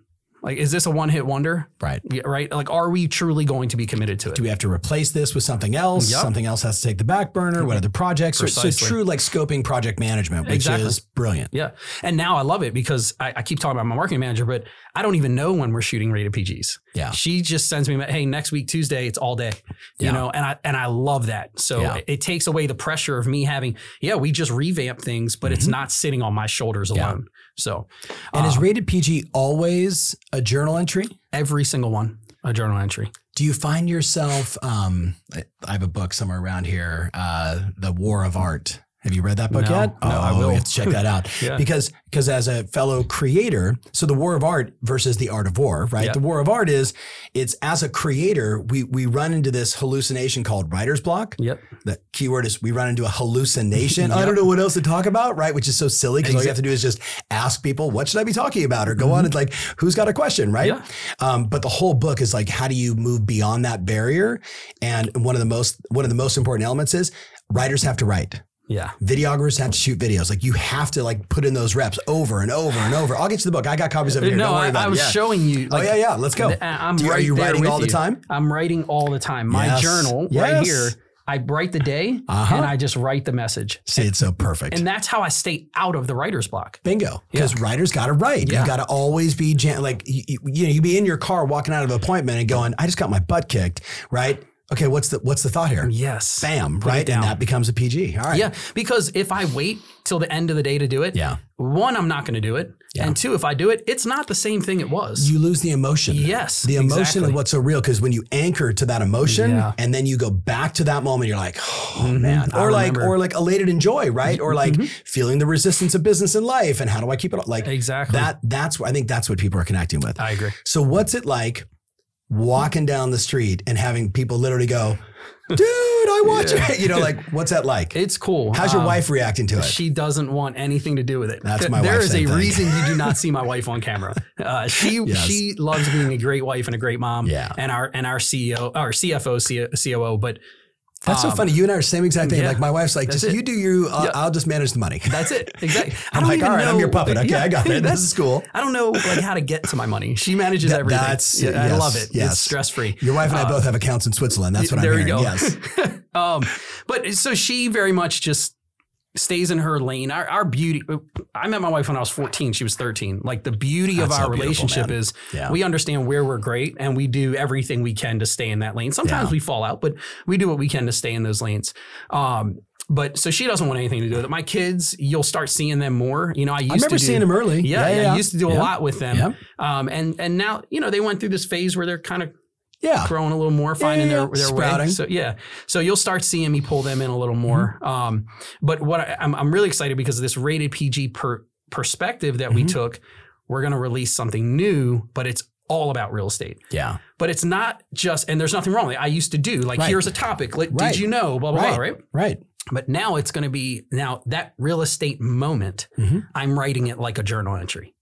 Like, 0.44 0.58
is 0.60 0.72
this 0.72 0.86
a 0.86 0.92
one 0.92 1.10
hit 1.10 1.26
wonder? 1.26 1.68
Right. 1.82 2.00
Yeah, 2.12 2.22
right. 2.26 2.50
Like, 2.52 2.70
are 2.70 2.90
we 2.90 3.08
truly 3.08 3.44
going 3.44 3.70
to 3.70 3.78
be 3.78 3.86
committed 3.88 4.20
to 4.22 4.30
it? 4.30 4.36
Do 4.36 4.44
we 4.44 4.50
have 4.50 4.60
to 4.60 4.72
replace 4.72 5.12
this 5.12 5.34
with 5.34 5.44
something 5.44 5.76
else? 5.76 6.12
Yep. 6.12 6.22
Something 6.22 6.46
else 6.46 6.62
has 6.62 6.80
to 6.80 6.88
take 6.88 7.00
the 7.00 7.04
back 7.04 7.34
burner. 7.34 7.66
What 7.66 7.76
other 7.76 7.90
projects? 7.90 8.38
So, 8.38 8.46
so 8.46 8.62
Precisely. 8.62 8.88
true 8.88 9.04
like 9.04 9.20
scoping 9.20 9.64
project 9.64 10.00
management, 10.00 10.46
which 10.46 10.56
Exactly. 10.56 10.88
is 10.88 11.00
brilliant. 11.00 11.50
Yeah. 11.54 11.72
And 12.04 12.16
now 12.18 12.38
I 12.38 12.44
love 12.44 12.62
it 12.64 12.74
because 12.74 13.16
I, 13.20 13.34
I 13.38 13.42
keep 13.42 13.60
talking 13.60 13.78
about 13.78 13.88
my 13.88 13.96
marketing 13.96 14.20
manager, 14.20 14.46
but 14.46 14.66
I 14.96 15.02
don't 15.02 15.16
even 15.16 15.34
know 15.34 15.54
when 15.54 15.72
we're 15.74 15.82
shooting 15.82 16.12
rated 16.12 16.32
PGs. 16.34 16.80
Yeah. 16.94 17.12
She 17.12 17.42
just 17.42 17.68
sends 17.68 17.90
me, 17.90 18.00
hey, 18.08 18.26
next 18.26 18.52
week, 18.52 18.68
Tuesday, 18.68 19.08
it's 19.08 19.18
all 19.18 19.36
day. 19.36 19.52
You 20.00 20.06
Yeah. 20.08 20.12
know, 20.12 20.30
and 20.30 20.46
I 20.46 20.58
and 20.64 20.78
I 20.78 20.86
love 20.86 21.26
that. 21.28 21.60
So 21.60 21.82
Yeah. 21.82 21.96
it, 21.96 22.06
it 22.08 22.22
takes 22.22 22.46
away 22.48 22.68
the 22.68 22.76
pressure 22.76 23.18
of 23.18 23.26
me 23.28 23.44
having, 23.44 23.76
yeah, 24.02 24.16
we 24.16 24.32
just 24.32 24.52
revamp 24.52 25.02
things, 25.02 25.36
but 25.36 25.52
it's 25.52 25.68
not 25.68 25.92
sitting 25.92 26.22
on 26.22 26.34
my 26.34 26.46
shoulders 26.46 26.92
Mm-hmm. 26.92 27.02
Alone. 27.04 27.28
So 27.60 27.88
And 28.36 28.46
is 28.46 28.56
uh, 28.58 28.62
rated 28.62 28.86
PG 28.86 29.30
always 29.34 30.16
a 30.32 30.42
journal 30.42 30.78
entry? 30.78 31.08
every 31.34 31.64
single 31.64 31.92
one 31.92 32.18
a 32.44 32.54
journal 32.54 32.78
entry. 32.78 33.12
Do 33.36 33.44
you 33.44 33.54
find 33.54 33.90
yourself? 33.90 34.58
Um, 34.64 35.16
I, 35.34 35.44
I 35.66 35.74
have 35.74 35.84
a 35.84 35.88
book 35.88 36.14
somewhere 36.14 36.40
around 36.40 36.66
here, 36.66 37.10
uh, 37.14 37.70
"The 37.78 37.92
War 37.92 38.24
of 38.24 38.38
Art." 38.38 38.80
Have 39.08 39.14
you 39.16 39.22
read 39.22 39.38
that 39.38 39.54
book 39.54 39.64
No. 39.70 39.80
yet? 39.80 39.94
No, 40.04 40.10
I 40.10 40.32
Oh, 40.32 40.38
will. 40.38 40.48
We 40.50 40.56
have 40.56 40.66
to 40.66 40.72
check 40.72 40.90
that 40.90 41.06
out 41.06 41.30
Yeah. 41.42 41.56
because 41.56 41.92
because 42.12 42.28
as 42.28 42.48
a 42.50 42.66
fellow 42.66 43.04
creator, 43.04 43.76
so 43.94 44.06
the 44.06 44.14
War 44.14 44.36
of 44.36 44.44
Art 44.44 44.74
versus 44.82 45.16
the 45.16 45.30
Art 45.30 45.48
of 45.48 45.58
War, 45.58 45.86
right? 45.92 46.06
Yeah. 46.08 46.12
The 46.14 46.20
War 46.20 46.40
of 46.42 46.50
Art 46.50 46.70
is 46.70 46.94
it's 47.34 47.56
as 47.62 47.84
a 47.84 47.90
creator, 47.90 48.60
we 48.60 48.84
we 48.84 49.06
run 49.06 49.32
into 49.34 49.50
this 49.50 49.76
hallucination 49.76 50.44
called 50.44 50.74
writer's 50.74 51.00
block. 51.00 51.36
Yep. 51.40 51.62
The 51.86 52.00
keyword 52.12 52.46
is 52.46 52.62
we 52.62 52.72
run 52.74 52.90
into 52.90 53.06
a 53.06 53.08
hallucination. 53.10 54.12
I 54.12 54.26
don't 54.26 54.36
know 54.36 54.44
what 54.46 54.60
else 54.60 54.74
to 54.74 54.82
talk 54.82 55.06
about, 55.06 55.38
right? 55.38 55.56
Which 55.56 55.70
is 55.70 55.78
so 55.78 55.88
silly 55.88 56.22
because 56.22 56.36
all 56.36 56.42
you 56.42 56.48
have 56.50 56.58
to 56.58 56.62
do 56.62 56.70
is 56.70 56.82
just 56.82 57.00
ask 57.32 57.64
people, 57.64 57.90
what 57.92 58.10
should 58.10 58.20
I 58.20 58.26
be 58.26 58.34
talking 58.34 58.66
about? 58.66 58.90
Or 58.90 58.96
go 58.96 59.14
on 59.14 59.24
and 59.24 59.34
like, 59.34 59.54
who's 59.78 59.96
got 59.96 60.10
a 60.10 60.14
question, 60.14 60.52
right? 60.52 60.68
Yeah. 60.68 60.84
Um, 61.20 61.46
but 61.46 61.62
the 61.62 61.70
whole 61.70 61.94
book 61.94 62.20
is 62.20 62.34
like, 62.34 62.50
how 62.50 62.68
do 62.68 62.76
you 62.76 62.94
move 62.96 63.26
beyond 63.26 63.64
that 63.64 63.86
barrier? 63.86 64.42
And 64.82 65.10
one 65.16 65.36
of 65.36 65.40
the 65.40 65.46
most 65.46 65.78
one 65.90 66.04
of 66.04 66.10
the 66.10 66.16
most 66.16 66.36
important 66.36 66.66
elements 66.66 66.94
is 66.94 67.12
writers 67.50 67.84
have 67.84 67.98
to 67.98 68.06
write. 68.06 68.42
Yeah. 68.68 68.92
Videographers 69.02 69.58
have 69.60 69.72
to 69.72 69.78
shoot 69.78 69.98
videos. 69.98 70.30
Like 70.30 70.44
you 70.44 70.54
have 70.54 70.92
to 70.92 71.04
like 71.04 71.30
put 71.30 71.46
in 71.46 71.54
those 71.54 71.76
reps 71.76 71.98
over 72.08 72.42
and 72.42 72.52
over 72.52 72.78
and 72.80 72.94
over. 72.94 73.16
I'll 73.16 73.30
get 73.30 73.40
you 73.40 73.46
the 73.46 73.52
book. 73.52 73.66
I 73.68 73.76
got 73.76 73.92
copies 73.92 74.16
of 74.16 74.24
it 74.24 74.28
here. 74.28 74.36
no, 74.38 74.48
Don't 74.48 74.56
worry 74.56 74.72
I, 74.76 74.86
I 74.86 74.88
was 74.88 75.00
Yeah. 75.00 75.10
showing 75.10 75.42
you. 75.42 75.70
oh 75.72 75.82
yeah, 75.82 75.96
yeah. 75.96 76.16
Let's 76.16 76.36
go. 76.36 76.50
th- 76.50 76.62
I'm 76.62 76.98
you- 77.00 77.10
right 77.10 77.18
are 77.20 77.22
you 77.22 77.36
writing 77.36 77.66
all 77.66 77.80
the 77.80 77.86
you. 77.86 77.92
time? 77.92 78.22
I'm 78.30 78.52
writing 78.52 78.84
all 78.86 79.10
the 79.10 79.20
time. 79.20 79.48
My 79.48 79.68
Yes. 79.68 79.82
journal 79.82 80.28
right 80.32 80.64
here. 80.66 80.90
I 81.30 81.40
write 81.46 81.74
the 81.74 81.80
day 81.80 82.22
Uh-huh. 82.30 82.56
and 82.56 82.66
I 82.66 82.78
just 82.78 82.96
write 82.96 83.26
the 83.26 83.34
message. 83.34 83.82
See, 83.86 84.04
it's 84.04 84.18
so 84.18 84.32
perfect. 84.32 84.78
And 84.78 84.88
that's 84.88 85.08
how 85.08 85.22
I 85.22 85.28
stay 85.28 85.68
out 85.76 85.96
of 85.96 86.08
the 86.08 86.16
writer's 86.16 86.48
block. 86.48 86.80
Bingo. 86.84 87.22
Because 87.32 87.60
writers 87.60 87.92
got 87.92 88.06
to 88.06 88.14
write. 88.14 88.50
Yeah. 88.50 88.62
You 88.62 88.66
got 88.68 88.78
to 88.78 88.86
always 88.86 89.36
be 89.36 89.54
jam- 89.54 89.82
like 89.82 90.04
you, 90.06 90.24
you, 90.26 90.38
you 90.46 90.64
know 90.68 90.70
you 90.74 90.82
be 90.82 90.98
in 90.98 91.06
your 91.06 91.18
car 91.18 91.44
walking 91.46 91.74
out 91.74 91.84
of 91.84 91.90
an 91.90 91.98
appointment 91.98 92.40
and 92.40 92.48
going, 92.48 92.74
I 92.80 92.86
just 92.86 92.98
got 92.98 93.10
my 93.10 93.20
butt 93.20 93.50
kicked. 93.50 93.82
Right. 94.10 94.42
Okay. 94.72 94.88
What's 94.88 95.10
the 95.10 95.20
what's 95.20 95.44
the 95.44 95.50
thought 95.50 95.70
here? 95.70 95.88
Yes. 95.90 96.40
Bam. 96.42 96.80
Put 96.80 96.90
right. 96.90 97.10
And 97.10 97.24
that 97.24 97.40
becomes 97.40 97.70
a 97.70 97.74
PG. 97.74 98.18
All 98.18 98.24
right. 98.26 98.38
Yeah, 98.38 98.54
because 98.74 99.12
if 99.16 99.32
I 99.32 99.46
wait 99.46 99.80
till 100.04 100.20
the 100.20 100.32
end 100.32 100.50
of 100.50 100.56
the 100.56 100.64
day 100.64 100.78
to 100.78 100.88
do 100.88 101.04
it, 101.04 101.16
Yeah. 101.16 101.38
one, 101.58 101.96
I'm 101.98 102.08
not 102.08 102.24
going 102.26 102.34
to 102.36 102.42
do 102.42 102.56
it, 102.56 102.72
Yeah. 102.96 103.06
and 103.08 103.16
two, 103.18 103.34
if 103.34 103.44
I 103.44 103.54
do 103.54 103.70
it, 103.72 103.84
it's 103.88 104.06
not 104.06 104.28
the 104.28 104.36
same 104.36 104.62
thing 104.62 104.80
it 104.80 104.90
was. 104.90 105.30
You 105.30 105.38
lose 105.40 105.60
the 105.62 105.72
emotion. 105.72 106.16
yes, 106.16 106.64
The 106.64 106.78
emotion 106.78 107.00
exactly. 107.00 107.24
of 107.30 107.34
what's 107.36 107.52
so 107.52 107.60
real 107.60 107.82
because 107.82 108.00
when 108.02 108.12
you 108.14 108.24
anchor 108.32 108.72
to 108.74 108.86
that 108.86 109.02
emotion 109.02 109.52
Yeah. 109.52 109.74
and 109.78 109.94
then 109.94 110.06
you 110.06 110.18
go 110.18 110.30
back 110.30 110.74
to 110.76 110.84
that 110.86 111.04
moment, 111.04 111.28
you're 111.30 111.38
like, 111.38 111.58
oh 111.58 112.04
Mhm. 112.06 112.22
man, 112.22 112.50
I 112.54 112.62
or 112.64 112.72
like, 112.72 112.94
remember. 112.94 113.06
or 113.14 113.18
like 113.18 113.34
elated 113.34 113.68
in 113.70 113.80
joy, 113.82 114.10
right? 114.12 114.40
Or 114.40 114.54
like 114.54 114.74
Mhm. 114.74 114.88
feeling 115.06 115.40
the 115.40 115.46
resistance 115.46 115.94
of 115.96 116.04
business 116.04 116.36
in 116.36 116.44
life 116.46 116.80
and 116.82 116.90
how 116.90 117.02
do 117.02 117.10
I 117.10 117.16
keep 117.18 117.34
it 117.34 117.48
like 117.48 117.68
exactly. 117.68 118.18
that? 118.20 118.40
That's 118.44 118.80
what 118.80 118.90
I 118.90 118.94
think 118.94 119.08
that's 119.10 119.30
what 119.30 119.40
people 119.40 119.60
are 119.60 119.66
connecting 119.66 120.00
with. 120.02 120.20
I 120.22 120.32
agree. 120.32 120.52
So 120.66 120.82
what's 120.82 121.14
it 121.14 121.26
like 121.26 121.66
walking 122.30 122.86
down 122.86 123.12
the 123.12 123.18
street 123.20 123.64
and 123.68 123.78
having 123.78 124.12
people 124.12 124.38
literally 124.38 124.66
go, 124.68 124.98
dude, 125.50 125.60
I 125.62 126.24
watch 126.26 126.52
Yeah. 126.52 126.72
it. 126.74 126.80
You 126.80 126.90
know, 126.90 127.00
like 127.00 127.22
what's 127.32 127.52
that 127.52 127.66
like? 127.66 127.96
It's 127.96 128.18
cool. 128.18 128.54
How's 128.54 128.74
your 128.74 128.82
Um, 128.82 128.88
wife 128.88 129.10
reacting 129.10 129.48
to 129.48 129.60
it? 129.60 129.64
She 129.64 129.90
doesn't 129.90 130.32
want 130.32 130.58
anything 130.58 130.98
to 130.98 131.04
do 131.04 131.20
with 131.20 131.32
it. 131.32 131.42
That's 131.44 131.70
my 131.70 131.82
There 131.82 132.00
is 132.00 132.10
a 132.14 132.26
thing. 132.26 132.30
reason 132.30 132.66
you 132.66 132.86
do 132.86 132.96
not 132.98 133.18
see 133.22 133.32
my 133.32 133.44
wife 133.44 133.70
on 133.70 133.80
camera. 133.80 134.14
Uh, 134.38 134.68
she 134.68 134.96
Yes. 135.06 135.18
she 135.26 135.54
loves 135.54 135.88
being 135.90 136.12
a 136.12 136.18
great 136.18 136.46
wife 136.46 136.66
and 136.66 136.76
a 136.76 136.78
great 136.78 137.00
mom. 137.00 137.28
Yeah. 137.28 137.52
And 137.58 137.72
our 137.72 137.90
and 137.94 138.06
our 138.06 138.20
CEO, 138.20 138.72
our 138.76 138.92
CFO, 138.92 139.40
COO, 139.40 140.18
but 140.18 140.40
That's 141.06 141.22
so 141.22 141.30
um, 141.30 141.38
funny. 141.38 141.52
You 141.52 141.64
and 141.64 141.72
I 141.72 141.76
are 141.76 141.78
the 141.78 141.84
same 141.84 142.04
exact 142.06 142.32
thing. 142.32 142.42
yeah. 142.42 142.48
like 142.50 142.60
my 142.60 142.72
wife's 142.72 142.96
like, 142.96 143.10
just 143.10 143.24
it. 143.24 143.34
you 143.34 143.42
do 143.42 143.52
you. 143.52 143.88
I'll, 143.90 144.06
Yeah. 144.06 144.12
I'll 144.16 144.32
just 144.32 144.48
manage 144.48 144.72
the 144.74 144.80
money. 144.80 145.00
That's 145.10 145.32
it. 145.32 145.52
Exactly. 145.62 145.94
I 145.94 146.18
I'm 146.18 146.22
don't 146.22 146.30
like, 146.30 146.38
even 146.40 146.50
all 146.52 146.58
right, 146.58 146.68
I'm 146.68 146.80
your 146.80 146.90
puppet. 146.90 147.18
Okay, 147.18 147.28
Yeah, 147.30 147.44
I 147.44 147.48
got 147.48 147.66
it. 147.68 147.70
This 147.70 147.82
that's- 147.84 148.04
is 148.04 148.14
cool. 148.14 148.44
I 148.54 148.60
don't 148.62 148.74
know 148.74 148.90
like 148.92 149.20
how 149.22 149.34
to 149.36 149.42
get 149.42 149.64
to 149.70 149.76
my 149.76 149.86
money. 149.86 150.16
She 150.16 150.36
manages 150.36 150.72
That- 150.72 150.82
everything. 150.82 151.00
that's- 151.02 151.42
Yeah, 151.42 151.64
I 151.64 151.72
love 151.78 151.96
it. 151.96 152.10
yes. 152.12 152.32
It's 152.34 152.42
stress 152.42 152.70
free. 152.70 152.98
Your 153.02 153.14
wife 153.16 153.30
and 153.30 153.40
I 153.40 153.44
Uh, 153.44 153.50
both 153.50 153.64
have 153.64 153.76
accounts 153.76 154.06
in 154.08 154.14
Switzerland. 154.14 154.56
That's 154.56 154.72
what 154.72 154.82
there 154.82 154.94
I'm 154.94 155.00
you 155.00 155.06
hearing. 155.06 155.24
go. 155.24 155.30
Yes. 155.30 155.58
um, 156.16 156.44
but 156.88 157.14
so 157.14 157.36
she 157.36 157.68
very 157.70 157.92
much 157.92 158.22
just 158.22 158.56
stays 159.18 159.52
in 159.52 159.58
her 159.60 159.80
lane. 159.80 160.12
Our, 160.12 160.28
our 160.30 160.46
beauty. 160.46 160.82
I 161.36 161.48
met 161.48 161.62
my 161.62 161.70
wife 161.70 161.88
when 161.88 161.98
I 161.98 162.00
was 162.00 162.10
14. 162.10 162.54
She 162.54 162.64
was 162.64 162.76
13. 162.76 163.22
Like 163.24 163.44
the 163.44 163.52
beauty 163.52 164.00
of 164.02 164.12
our 164.12 164.30
relationship 164.30 164.88
man. 164.88 164.98
is 165.00 165.14
Yeah. 165.34 165.52
we 165.52 165.64
understand 165.64 166.06
where 166.08 166.24
we're 166.24 166.38
great 166.38 166.78
and 166.80 166.96
we 166.96 167.08
do 167.08 167.36
everything 167.36 167.82
we 167.82 167.94
can 167.94 168.20
to 168.20 168.26
stay 168.26 168.50
in 168.50 168.60
that 168.60 168.76
lane. 168.76 168.92
Sometimes 168.92 169.30
Yeah. 169.30 169.34
we 169.34 169.40
fall 169.40 169.64
out, 169.64 169.82
but 169.82 169.96
we 170.26 170.38
do 170.38 170.48
what 170.48 170.58
we 170.58 170.70
can 170.70 170.86
to 170.86 170.92
stay 170.92 171.14
in 171.14 171.24
those 171.24 171.42
lanes. 171.42 171.74
Um, 172.10 172.60
but 172.90 173.18
so 173.18 173.32
she 173.32 173.48
doesn't 173.48 173.68
want 173.68 173.78
anything 173.80 174.02
to 174.02 174.08
do 174.10 174.16
with 174.16 174.24
it. 174.26 174.30
My 174.30 174.42
kids, 174.42 174.96
you'll 174.98 175.22
start 175.24 175.50
seeing 175.50 175.78
them 175.80 175.94
more. 175.94 176.32
You 176.38 176.46
know, 176.46 176.54
I 176.54 176.60
used 176.60 176.72
I 176.72 176.76
remember 176.76 176.90
to 176.90 176.96
do, 177.00 177.06
seeing 177.06 177.22
him 177.22 177.32
early. 177.32 177.60
Yeah, 177.62 177.90
yeah, 177.90 178.14
I 178.14 178.16
used 178.16 178.32
to 178.32 178.38
do 178.38 178.50
a 178.50 178.54
lot 178.54 178.82
with 178.82 179.00
them. 179.00 179.18
Yeah. 179.18 179.32
Um, 179.60 179.90
and 179.90 180.16
and 180.20 180.38
now 180.38 180.62
you 180.70 180.80
know 180.80 180.90
they 180.90 181.02
went 181.02 181.20
through 181.20 181.30
this 181.30 181.46
phase 181.46 181.76
where 181.76 181.86
they're 181.86 182.00
kind 182.00 182.24
of 182.24 182.32
Yeah. 182.82 183.06
growing 183.08 183.32
a 183.32 183.38
little 183.38 183.52
more, 183.52 183.74
finding 183.76 184.08
yeah, 184.10 184.18
their 184.18 184.28
their 184.28 184.46
sprouting. 184.48 184.88
way. 184.88 184.92
So 184.92 185.06
yeah, 185.10 185.36
so 185.66 185.80
you'll 185.80 185.96
start 185.96 186.24
seeing 186.24 186.52
me 186.52 186.62
pull 186.62 186.84
them 186.84 187.02
in 187.02 187.10
a 187.10 187.18
little 187.18 187.36
more. 187.36 187.80
Mm-hmm. 187.82 187.86
Um, 187.88 188.26
but 188.62 188.82
what 188.82 189.00
I, 189.02 189.18
I'm 189.20 189.34
I'm 189.36 189.52
really 189.52 189.68
excited 189.68 189.98
because 189.98 190.18
of 190.18 190.22
this 190.22 190.38
rated 190.38 190.72
PG 190.72 191.10
per, 191.10 191.46
perspective 191.72 192.38
that 192.40 192.54
we 192.54 192.64
Mhm. 192.64 192.72
took. 192.72 193.00
We're 193.48 193.62
going 193.62 193.72
to 193.72 193.80
release 193.80 194.12
something 194.14 194.56
new, 194.56 195.10
but 195.14 195.26
it's 195.26 195.44
all 195.70 195.90
about 195.90 196.12
real 196.14 196.28
estate. 196.28 196.60
Yeah. 196.72 196.98
But 197.18 197.30
it's 197.30 197.44
not 197.44 197.82
just, 197.94 198.30
and 198.30 198.40
there's 198.40 198.54
nothing 198.54 198.74
wrong 198.74 198.88
with 198.88 198.96
it. 198.96 199.02
I 199.02 199.08
used 199.08 199.32
to 199.34 199.38
do 199.38 199.60
like 199.62 199.80
Right. 199.80 199.90
here's 199.90 200.08
a 200.08 200.12
topic. 200.12 200.56
Like, 200.58 200.70
Right. 200.72 200.92
did 200.94 201.00
you 201.00 201.08
know? 201.08 201.40
Blah 201.40 201.52
blah 201.54 201.62
Right. 201.62 201.70
blah. 201.70 201.78
Right. 201.78 201.96
Right. 202.14 202.40
But 202.72 202.90
now 202.90 203.16
it's 203.16 203.32
going 203.32 203.44
to 203.46 203.50
be 203.50 203.86
now 203.92 204.22
that 204.28 204.54
real 204.58 204.82
estate 204.82 205.20
moment. 205.22 205.88
Mhm. 205.98 206.28
I'm 206.36 206.60
writing 206.60 206.88
it 206.88 207.00
like 207.00 207.18
a 207.18 207.24
journal 207.24 207.56
entry. 207.56 207.96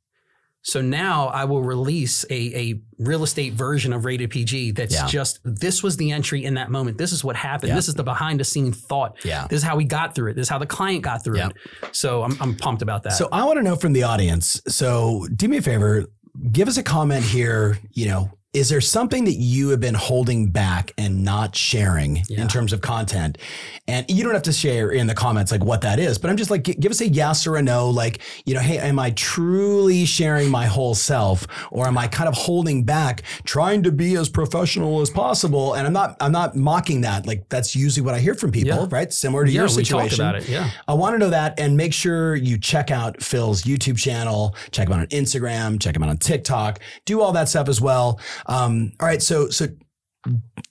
So 0.67 0.81
now 0.81 1.27
I 1.27 1.45
will 1.45 1.61
release 1.61 2.25
a, 2.31 2.33
a 2.33 2.81
real 2.97 3.23
estate 3.23 3.53
version 3.53 3.93
of 3.93 4.03
Rated 4.03 4.31
PG 4.31 4.71
that's 4.71 4.95
Yeah. 4.95 5.05
just 5.05 5.39
this 5.43 5.83
was 5.83 5.95
the 5.97 6.11
entry 6.11 6.43
in 6.43 6.55
that 6.55 6.71
moment. 6.71 6.97
This 6.97 7.11
is 7.11 7.23
what 7.23 7.35
happened. 7.35 7.69
Yeah. 7.69 7.75
This 7.75 7.87
is 7.87 7.93
the 7.93 8.03
behind 8.03 8.39
the 8.39 8.43
scene 8.43 8.71
thought. 8.73 9.23
Yeah. 9.23 9.45
This 9.47 9.57
is 9.57 9.63
how 9.63 9.75
we 9.75 9.83
got 9.83 10.15
through 10.15 10.31
it. 10.31 10.33
This 10.35 10.47
is 10.47 10.49
how 10.49 10.57
the 10.57 10.65
client 10.65 11.03
got 11.03 11.23
through 11.23 11.37
Yeah. 11.37 11.49
it. 11.49 11.95
So 11.95 12.23
I'm, 12.23 12.35
I'm 12.41 12.55
pumped 12.55 12.81
about 12.81 13.03
that. 13.03 13.13
So 13.13 13.29
I 13.31 13.43
want 13.43 13.57
to 13.57 13.63
know 13.63 13.75
from 13.75 13.93
the 13.93 14.03
audience. 14.03 14.59
So 14.67 15.27
do 15.35 15.47
me 15.47 15.57
a 15.57 15.61
favor, 15.61 16.05
give 16.51 16.67
us 16.67 16.77
a 16.77 16.83
comment 16.83 17.23
here. 17.23 17.77
You 17.91 18.07
know, 18.07 18.31
is 18.55 18.69
there 18.69 18.79
something 18.79 19.25
that 19.25 19.33
you 19.33 19.67
have 19.69 19.81
been 19.81 19.93
holding 19.93 20.47
back 20.47 20.93
and 20.97 21.25
not 21.25 21.55
sharing 21.57 22.23
Yeah. 22.29 22.41
in 22.41 22.47
terms 22.47 22.71
of 22.71 22.79
content? 22.79 23.37
And 23.85 24.05
you 24.09 24.23
don't 24.23 24.33
have 24.33 24.43
to 24.43 24.53
share 24.53 24.91
in 24.91 25.07
the 25.07 25.13
comments 25.13 25.51
like 25.51 25.63
what 25.63 25.81
that 25.81 25.99
is, 25.99 26.17
but 26.17 26.29
I'm 26.29 26.37
just 26.37 26.49
like, 26.49 26.63
give 26.63 26.89
us 26.89 27.01
a 27.01 27.07
yes 27.09 27.45
or 27.45 27.57
a 27.57 27.61
no. 27.61 27.89
Like, 27.89 28.21
you 28.45 28.53
know, 28.53 28.61
hey, 28.61 28.77
am 28.79 28.97
I 28.97 29.11
truly 29.11 30.05
sharing 30.05 30.49
my 30.49 30.65
whole 30.67 30.95
self, 30.95 31.45
or 31.69 31.85
am 31.85 31.97
I 31.97 32.07
kind 32.07 32.29
of 32.29 32.33
holding 32.35 32.83
back, 32.83 33.23
trying 33.43 33.83
to 33.83 33.91
be 33.91 34.15
as 34.15 34.29
professional 34.29 35.01
as 35.01 35.09
possible? 35.09 35.73
And 35.73 35.85
I'm 35.85 35.93
not, 35.93 36.15
I'm 36.21 36.31
not 36.31 36.55
mocking 36.55 37.01
that. 37.01 37.27
Like 37.27 37.49
that's 37.49 37.75
usually 37.75 38.05
what 38.05 38.15
I 38.15 38.19
hear 38.19 38.35
from 38.35 38.51
people, 38.53 38.77
Yeah. 38.83 38.87
right? 38.89 39.11
Similar 39.11 39.43
to 39.45 39.51
yeah, 39.51 39.55
your 39.61 39.65
we 39.67 39.73
situation. 39.83 40.17
talked 40.17 40.19
about 40.19 40.35
it. 40.37 40.47
Yeah. 40.49 40.69
I 40.87 40.93
want 40.93 41.13
to 41.15 41.19
know 41.19 41.29
that 41.29 41.59
and 41.59 41.75
make 41.75 41.91
sure 41.93 42.35
you 42.35 42.57
check 42.57 42.89
out 42.89 43.21
Phil's 43.21 43.63
YouTube 43.63 43.97
channel, 43.97 44.55
check 44.71 44.87
him 44.87 44.93
out 44.93 44.99
on 45.01 45.07
Instagram, 45.07 45.79
check 45.81 45.95
him 45.95 46.03
out 46.03 46.09
on 46.09 46.17
TikTok, 46.17 46.79
do 47.03 47.19
all 47.21 47.33
that 47.33 47.49
stuff 47.49 47.67
as 47.67 47.81
well. 47.81 48.17
Um, 48.45 48.91
all 48.99 49.07
right. 49.07 49.21
So, 49.21 49.49
so 49.49 49.67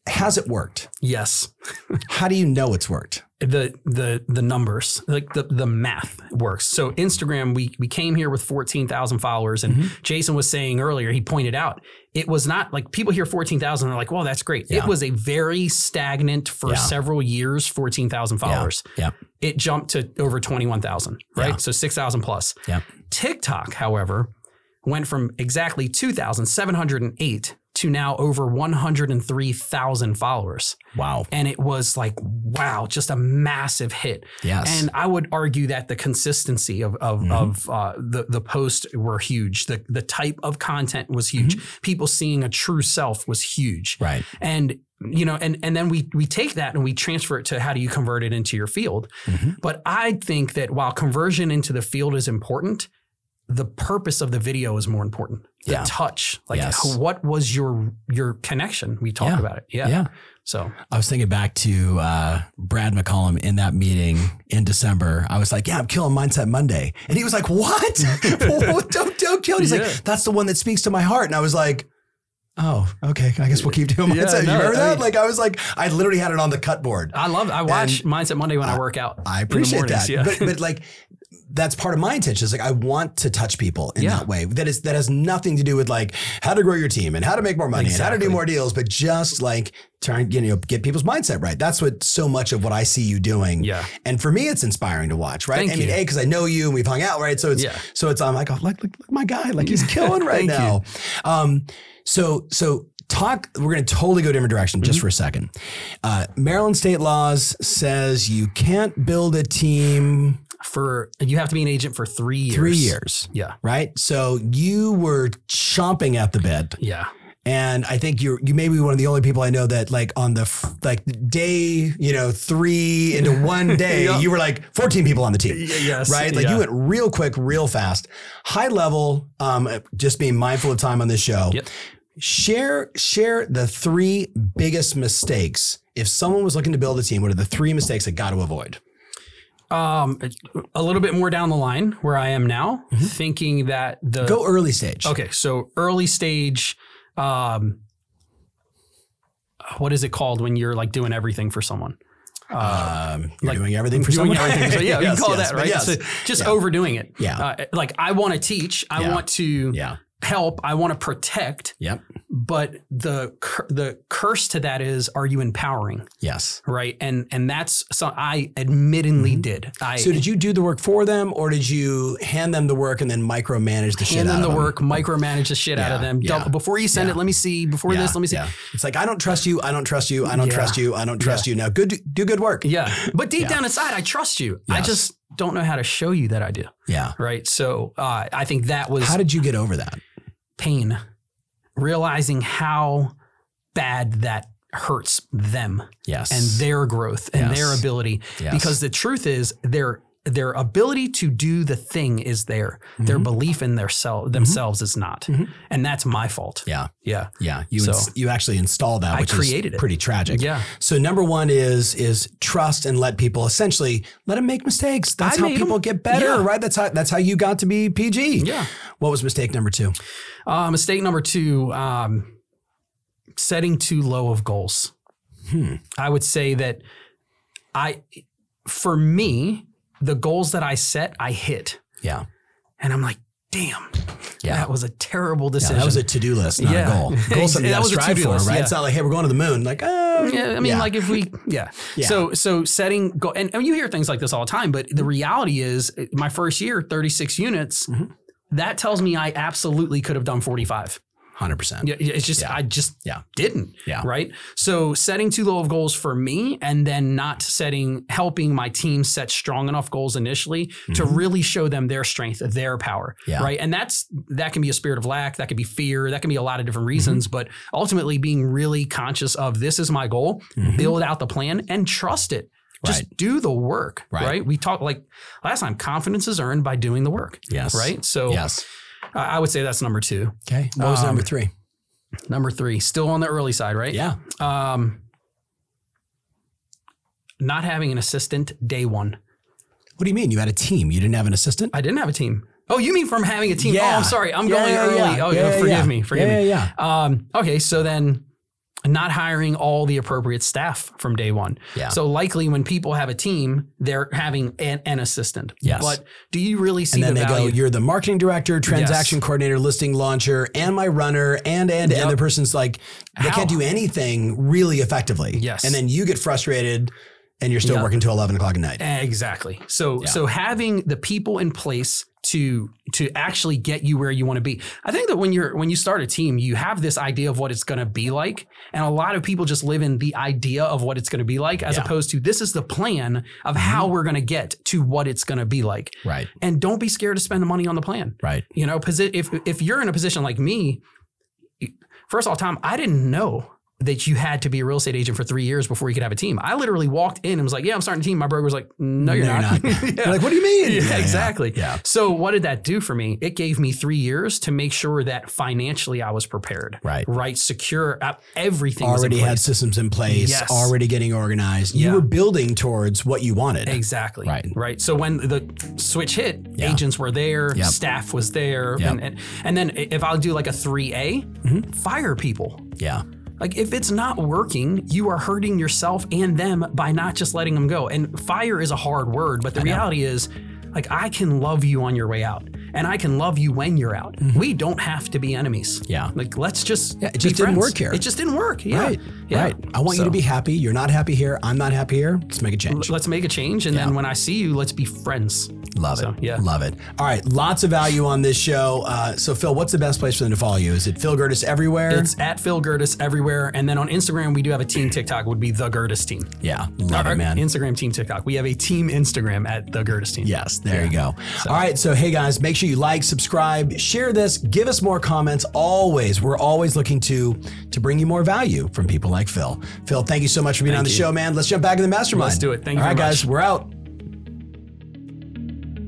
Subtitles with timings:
[0.07, 0.89] has it worked?
[1.01, 1.49] Yes.
[2.09, 3.23] How do you know it's worked?
[3.41, 8.31] the the the numbers like the the math works so instagram we we came here
[8.31, 9.87] with 14,000 followers and Mm-hmm.
[10.03, 11.83] jason was saying earlier he pointed out
[12.15, 14.79] it was not like people hear 14,000 they're like well that's great Yeah.
[14.79, 16.77] it was a very stagnant for Yeah.
[16.77, 19.11] several years 14,000 followers Yeah.
[19.43, 21.57] it jumped to over 21,000 right Yeah.
[21.57, 22.81] so 6,000 plus Yeah.
[23.11, 24.31] tiktok however
[24.87, 30.77] went from exactly 2,708 to now over 103,000 followers.
[30.97, 31.27] Wow.
[31.33, 34.25] And it was like, wow, just a massive hit.
[34.43, 34.81] Yes.
[34.81, 37.33] And I would argue that the consistency of of, Mhm.
[37.33, 39.67] of uh, the the posts were huge.
[39.67, 41.59] The the type of content was huge.
[41.83, 43.97] People seeing a true self was huge.
[44.01, 44.25] right.
[44.41, 44.79] And
[45.11, 47.73] you know, and and then we we take that and we transfer it to how
[47.75, 49.09] do you convert it into your field.
[49.27, 49.57] Mhm.
[49.61, 52.89] But I think that while conversion into the field is important,
[53.49, 55.43] the purpose of the video is more important.
[55.67, 55.85] The Yeah.
[55.87, 56.97] touch, like Yes.
[56.97, 58.99] what was your your connection?
[59.01, 59.39] We talked Yeah.
[59.39, 59.67] about it.
[59.71, 59.89] Yeah.
[59.89, 60.07] Yeah.
[60.45, 64.19] So I was thinking back to uh, Brad McCollum in that meeting
[64.51, 65.27] in December.
[65.31, 67.95] I was like, "Yeah, I'm killing Mindset Monday," and he was like, "What?
[68.91, 69.79] don't don't kill." it." He's Yeah.
[69.83, 71.87] like, "That's the one that speaks to my heart," and I was like.
[72.57, 73.33] Oh, okay.
[73.41, 74.43] I guess we'll keep doing Yeah, mindset.
[74.43, 74.91] you no, remember I that?
[74.91, 77.11] mean- like I was like, I literally had it on the cut board.
[77.13, 77.51] I love.
[77.51, 79.19] I watch Mindset Monday when I work out.
[79.27, 80.09] I appreciate mornings, that.
[80.09, 80.23] Yeah.
[80.23, 80.83] But but like
[81.55, 82.45] that's part of my intention.
[82.45, 84.19] Is like I want to touch people in Yeah.
[84.19, 84.45] that way.
[84.45, 86.13] That is that has nothing to do with like
[86.43, 88.29] how to grow your team and how to make more money and how to do
[88.29, 91.59] more deals, but just like trying you know get people's mindset right.
[91.59, 93.65] That's what so much of what I see you doing.
[93.65, 93.85] yeah.
[94.05, 95.59] And for me, it's inspiring to watch, right?
[95.59, 95.95] Thank I mean, you.
[95.95, 97.39] a because I know you and we've hung out, right?
[97.41, 97.79] So it's Yeah.
[97.95, 100.51] so it's I'm like, oh, look, look, look, my guy, like he's killing right Thank
[100.51, 100.57] you.
[100.59, 100.83] now.
[101.25, 101.67] Um,
[102.05, 103.49] so so talk.
[103.57, 105.03] We're going to totally go different direction just Mm-hmm.
[105.03, 105.51] for a second.
[106.03, 111.63] Uh, Maryland state laws says you can't build a team For you have to be
[111.63, 112.55] an agent for three years.
[112.57, 113.55] three years, Yeah.
[113.63, 113.97] right?
[113.99, 116.75] So you were chomping at the bit.
[116.79, 117.07] Yeah.
[117.47, 119.91] And I think you're you may be one of the only people I know that
[119.91, 124.19] like on the f- like day you know three into one day Yeah.
[124.19, 126.11] you were like 14 people on the team yes.
[126.11, 126.53] right like yeah.
[126.55, 128.09] you went real quick real fast
[128.47, 131.67] high level um just being mindful of time on this show Yep.
[132.19, 137.31] share share the three biggest mistakes if someone was looking to build a team what
[137.31, 138.79] are the three mistakes they got to avoid
[139.75, 140.19] Um,
[140.75, 144.29] a little bit more down the line where I am now, thinking that the Mm-hmm.
[144.29, 146.77] go early stage okay, so early stage,
[147.17, 147.81] um,
[149.79, 151.99] what is it called when you're like doing everything for someone?
[152.51, 154.71] um you're like doing everything for doing someone everything.
[154.71, 155.67] So yeah, you Yes, can call yes, that right.
[155.67, 155.87] yes.
[155.87, 155.95] So
[156.27, 156.51] just Yeah.
[156.51, 157.15] overdoing it.
[157.19, 157.39] Yeah.
[157.39, 159.13] Uh, like I want to teach, I Yeah.
[159.15, 162.01] want to yeah help, I want to protect, yep
[162.37, 163.33] but the
[163.69, 166.07] the curse to that is, are you empowering?
[166.21, 169.73] yes Right, and and that's so I admittedly did.
[169.81, 170.05] I Mm-hmm.
[170.05, 173.01] So did you do the work for them, or did you hand them the work
[173.01, 175.93] and then micromanage the shit hand out them the of work, micromanage the shit out
[175.93, 176.21] of them.
[176.23, 177.15] yeah, before you send yeah.
[177.15, 177.67] it, let me see.
[177.67, 178.37] Before Yeah, this, let me see.
[178.37, 178.49] yeah.
[178.73, 179.61] It's like I don't trust you.
[179.63, 180.27] I don't trust you.
[180.27, 180.55] I don't Yeah.
[180.55, 180.95] trust you.
[180.95, 181.55] I don't trust you.
[181.55, 182.65] Now, good, do good work.
[182.65, 183.49] Yeah, but deep Yeah.
[183.49, 184.61] down inside, I trust you.
[184.69, 186.65] I just don't know how to show you that I do.
[186.89, 187.13] Yeah.
[187.19, 187.47] Right.
[187.47, 189.99] So uh, I think that was How did you get over that?
[190.57, 190.99] Pain,
[191.77, 193.17] realizing how
[193.75, 196.33] bad that hurts them Yes.
[196.33, 197.59] and their growth and Yes.
[197.59, 198.21] their ability.
[198.41, 198.53] Yes.
[198.55, 202.79] Because the truth is, their their ability to do the thing is there.
[202.99, 203.25] Their Mhm.
[203.25, 205.49] belief in their self themselves is not, Mhm.
[205.69, 206.63] and that's my fault.
[206.67, 206.87] yeah.
[207.03, 207.27] Yeah.
[207.41, 207.65] Yeah.
[207.69, 209.79] You So- ins- you actually installed that, I created is it.
[209.79, 210.41] pretty tragic.
[210.41, 210.63] Yeah.
[210.79, 215.15] So number one is is trust and let people essentially let them make mistakes.
[215.15, 215.81] That's I how people people 'em.
[215.83, 216.43] get better, Yeah.
[216.43, 216.61] right?
[216.61, 218.39] That's how that's how you got to be PG.
[218.47, 218.65] Yeah.
[219.01, 219.93] What was mistake number two?
[220.47, 222.25] Uh, mistake number two, um,
[223.37, 224.93] setting too low of goals.
[225.51, 225.75] Hmm.
[225.99, 226.81] I would say that
[227.75, 228.03] I,
[228.67, 229.67] for me,
[230.05, 231.81] the goals that I set, I hit.
[232.03, 232.25] Yeah.
[232.79, 233.19] And I'm like,
[233.51, 233.89] damn,
[234.43, 234.57] Yeah.
[234.57, 235.77] that was a terrible Yeah, decision.
[235.77, 236.89] that was a to-do list, not Yeah.
[236.89, 237.11] a goal.
[237.31, 238.57] Goal something That was a strive to-do for, list, right?
[238.57, 238.63] yeah.
[238.63, 239.63] It's not like, hey, we're going to the moon.
[239.65, 241.71] Like, oh, yeah, I mean, like if we, yeah.
[241.97, 242.09] Yeah.
[242.09, 244.87] So, so setting go, and, and you hear things like this all the time, but
[244.91, 248.11] the reality is, my first year, 36 units, Mhm.
[248.51, 251.01] that tells me I absolutely could have done 45.
[251.35, 251.89] Hundred percent.
[251.89, 252.53] Yeah, it's just Yeah.
[252.55, 253.23] I just Yeah.
[253.37, 253.75] didn't.
[253.87, 254.03] Yeah.
[254.05, 254.31] Right.
[254.57, 259.05] So setting too low of goals for me, and then not setting, helping my team
[259.05, 261.17] set strong enough goals initially to Mhm.
[261.17, 263.17] really show them their strength, their power.
[263.27, 263.43] Yeah.
[263.43, 263.59] Right.
[263.61, 266.29] And that's that can be a spirit of lack, that could be fear, that can
[266.29, 266.89] be a lot of different Mm-hmm.
[266.89, 267.29] reasons.
[267.29, 270.77] But ultimately, being really conscious of this is my goal, Mhm.
[270.77, 272.49] build out the plan, and trust it.
[272.87, 273.17] Just Right.
[273.17, 274.03] do the work.
[274.11, 274.25] Right.
[274.27, 274.47] Right.
[274.47, 275.03] We talked like
[275.43, 275.75] last time.
[275.77, 277.39] Confidence is earned by doing the work.
[277.51, 277.75] Yes.
[277.75, 278.05] Right.
[278.05, 278.63] So Yes.
[279.15, 280.33] I would say that's number two.
[280.49, 280.71] Okay.
[280.77, 281.51] What was Um, number three?
[282.29, 283.93] Number three, still on the early side, right?
[283.95, 284.15] Yeah.
[284.41, 285.01] Um,
[287.41, 289.17] not having an assistant day one.
[289.97, 290.31] What do you mean?
[290.31, 290.91] You had a team.
[290.91, 291.71] You didn't have an assistant?
[291.75, 292.47] I didn't have a team.
[292.71, 293.77] Oh, you mean from having a team?
[293.79, 294.33] Oh, I'm sorry.
[294.33, 294.97] I'm Yeah, going yeah, early.
[294.97, 295.25] yeah.
[295.27, 295.85] Oh, Yeah, yeah, forgive yeah.
[295.87, 296.03] me.
[296.03, 296.49] Forgive yeah, me.
[296.49, 298.25] Yeah, Um, okay, so then
[298.87, 301.59] not hiring all the appropriate staff from day one.
[301.75, 301.89] yeah.
[301.89, 305.55] So likely when people have a team, they're having an, an assistant.
[305.63, 305.81] Yes.
[305.83, 307.51] But do you really see and then the they value?
[307.51, 309.25] go, you're the marketing director, transaction Yes.
[309.25, 312.01] coordinator, listing launcher, and my runner, and and Yep.
[312.03, 312.79] and the person's like,
[313.23, 313.37] they How?
[313.37, 315.39] can't do anything really effectively.
[315.39, 315.65] Yes.
[315.65, 316.91] And then you get frustrated
[317.41, 317.83] and you're still Yep.
[317.85, 318.79] working till eleven o'clock at night.
[319.03, 319.61] Exactly.
[319.67, 320.09] So Yeah.
[320.11, 324.41] so having the people in place to to actually get you where you want to
[324.41, 324.61] be.
[324.85, 327.39] I think that when you're when you start a team, you have this idea of
[327.39, 330.17] what it's going to be like, and a lot of people just live in the
[330.17, 331.85] idea of what it's going to be like, as Yeah.
[331.85, 333.93] opposed to this is the plan of how mm-hmm.
[333.93, 335.95] we're going to get to what it's going to be like.
[336.05, 336.27] Right.
[336.43, 338.17] And don't be scared to spend the money on the plan.
[338.21, 338.43] Right.
[338.53, 340.83] You know, if if you're in a position like me,
[342.09, 343.54] first of all, Tom, I didn't know
[343.85, 346.03] that you had to be a real estate agent for three years before you could
[346.03, 346.39] have a team.
[346.43, 348.55] I literally walked in and was like, "Yeah, I'm starting a team." My broker was
[348.55, 349.83] like, "No, you're No, not." you're not.
[349.99, 350.11] Yeah.
[350.11, 350.73] Like, what do you mean?
[350.73, 351.53] Yeah, Yeah, exactly.
[351.55, 351.79] Yeah.
[351.85, 353.19] So what did that do for me?
[353.21, 356.79] It gave me three years to make sure that financially I was prepared.
[356.83, 357.05] Right.
[357.09, 357.37] Right.
[357.39, 357.99] Secure.
[358.37, 360.51] Everything was in Already had systems in place, Yes.
[360.51, 361.75] already getting organized.
[361.75, 363.69] You were building towards what you wanted.
[363.69, 364.27] Exactly.
[364.27, 364.47] Right.
[364.55, 364.81] Right.
[364.81, 365.45] So when the
[365.77, 367.67] switch hit, agents were there, Yep.
[367.67, 368.91] staff was there, Yep.
[368.91, 371.71] and, and and then if I'll do like a 3A, Mm-hmm.
[371.73, 372.61] fire people.
[372.77, 373.03] Yeah.
[373.45, 377.53] Like if it's not working, you are hurting yourself and them by not just letting
[377.53, 377.89] them go.
[377.89, 380.31] And fire is a hard word, but the reality is
[380.75, 383.77] like I can love you on your way out and I can love you when
[383.77, 384.17] you're out.
[384.35, 385.81] We don't have to be enemies.
[385.81, 385.93] Mm-hmm.
[385.93, 386.11] Yeah.
[386.15, 387.93] Like let's just Yeah, it just didn't work here.
[387.93, 388.65] It just didn't work.
[388.65, 388.83] Yeah.
[388.83, 389.01] Right.
[389.29, 389.43] Yeah.
[389.43, 389.57] Right.
[389.75, 390.55] I want you to be happy.
[390.55, 391.39] You're not happy here.
[391.43, 392.19] I'm not happy here.
[392.23, 392.89] Let's make a change.
[392.89, 395.51] Let's make a change and then when I see you, let's be friends.
[395.77, 396.23] Love So, it.
[396.23, 396.37] yeah.
[396.41, 396.75] Love it.
[396.99, 397.25] All right.
[397.25, 398.83] Lots of value on this show.
[398.87, 400.73] Uh, so, Phil, what's the best place for them to follow you?
[400.73, 401.99] Is it Phil Gerdes everywhere?
[401.99, 403.51] It's at Phil Gerdes everywhere.
[403.55, 406.23] And then on Instagram, we do have a team TikTok, would be the Gerdes team.
[406.41, 406.67] yeah.
[406.79, 407.37] Love Our it, man.
[407.39, 408.25] Instagram team TikTok.
[408.25, 410.27] We have a team Instagram at the Gerdes team.
[410.27, 411.15] Yes, there you go.
[411.49, 415.01] All right, so hey guys, make sure you like, subscribe, share this, give us more
[415.01, 415.45] comments.
[415.55, 417.35] Always, we're always looking to
[417.71, 419.61] to bring you more value from people like Phil.
[419.87, 420.97] Phil, thank you so much for being on the you.
[420.97, 421.35] show, man.
[421.35, 422.29] Let's jump back in the mastermind.
[422.31, 422.65] Let's do it.
[422.65, 423.31] Thank you All right, guys, much.
[423.31, 423.73] we're out.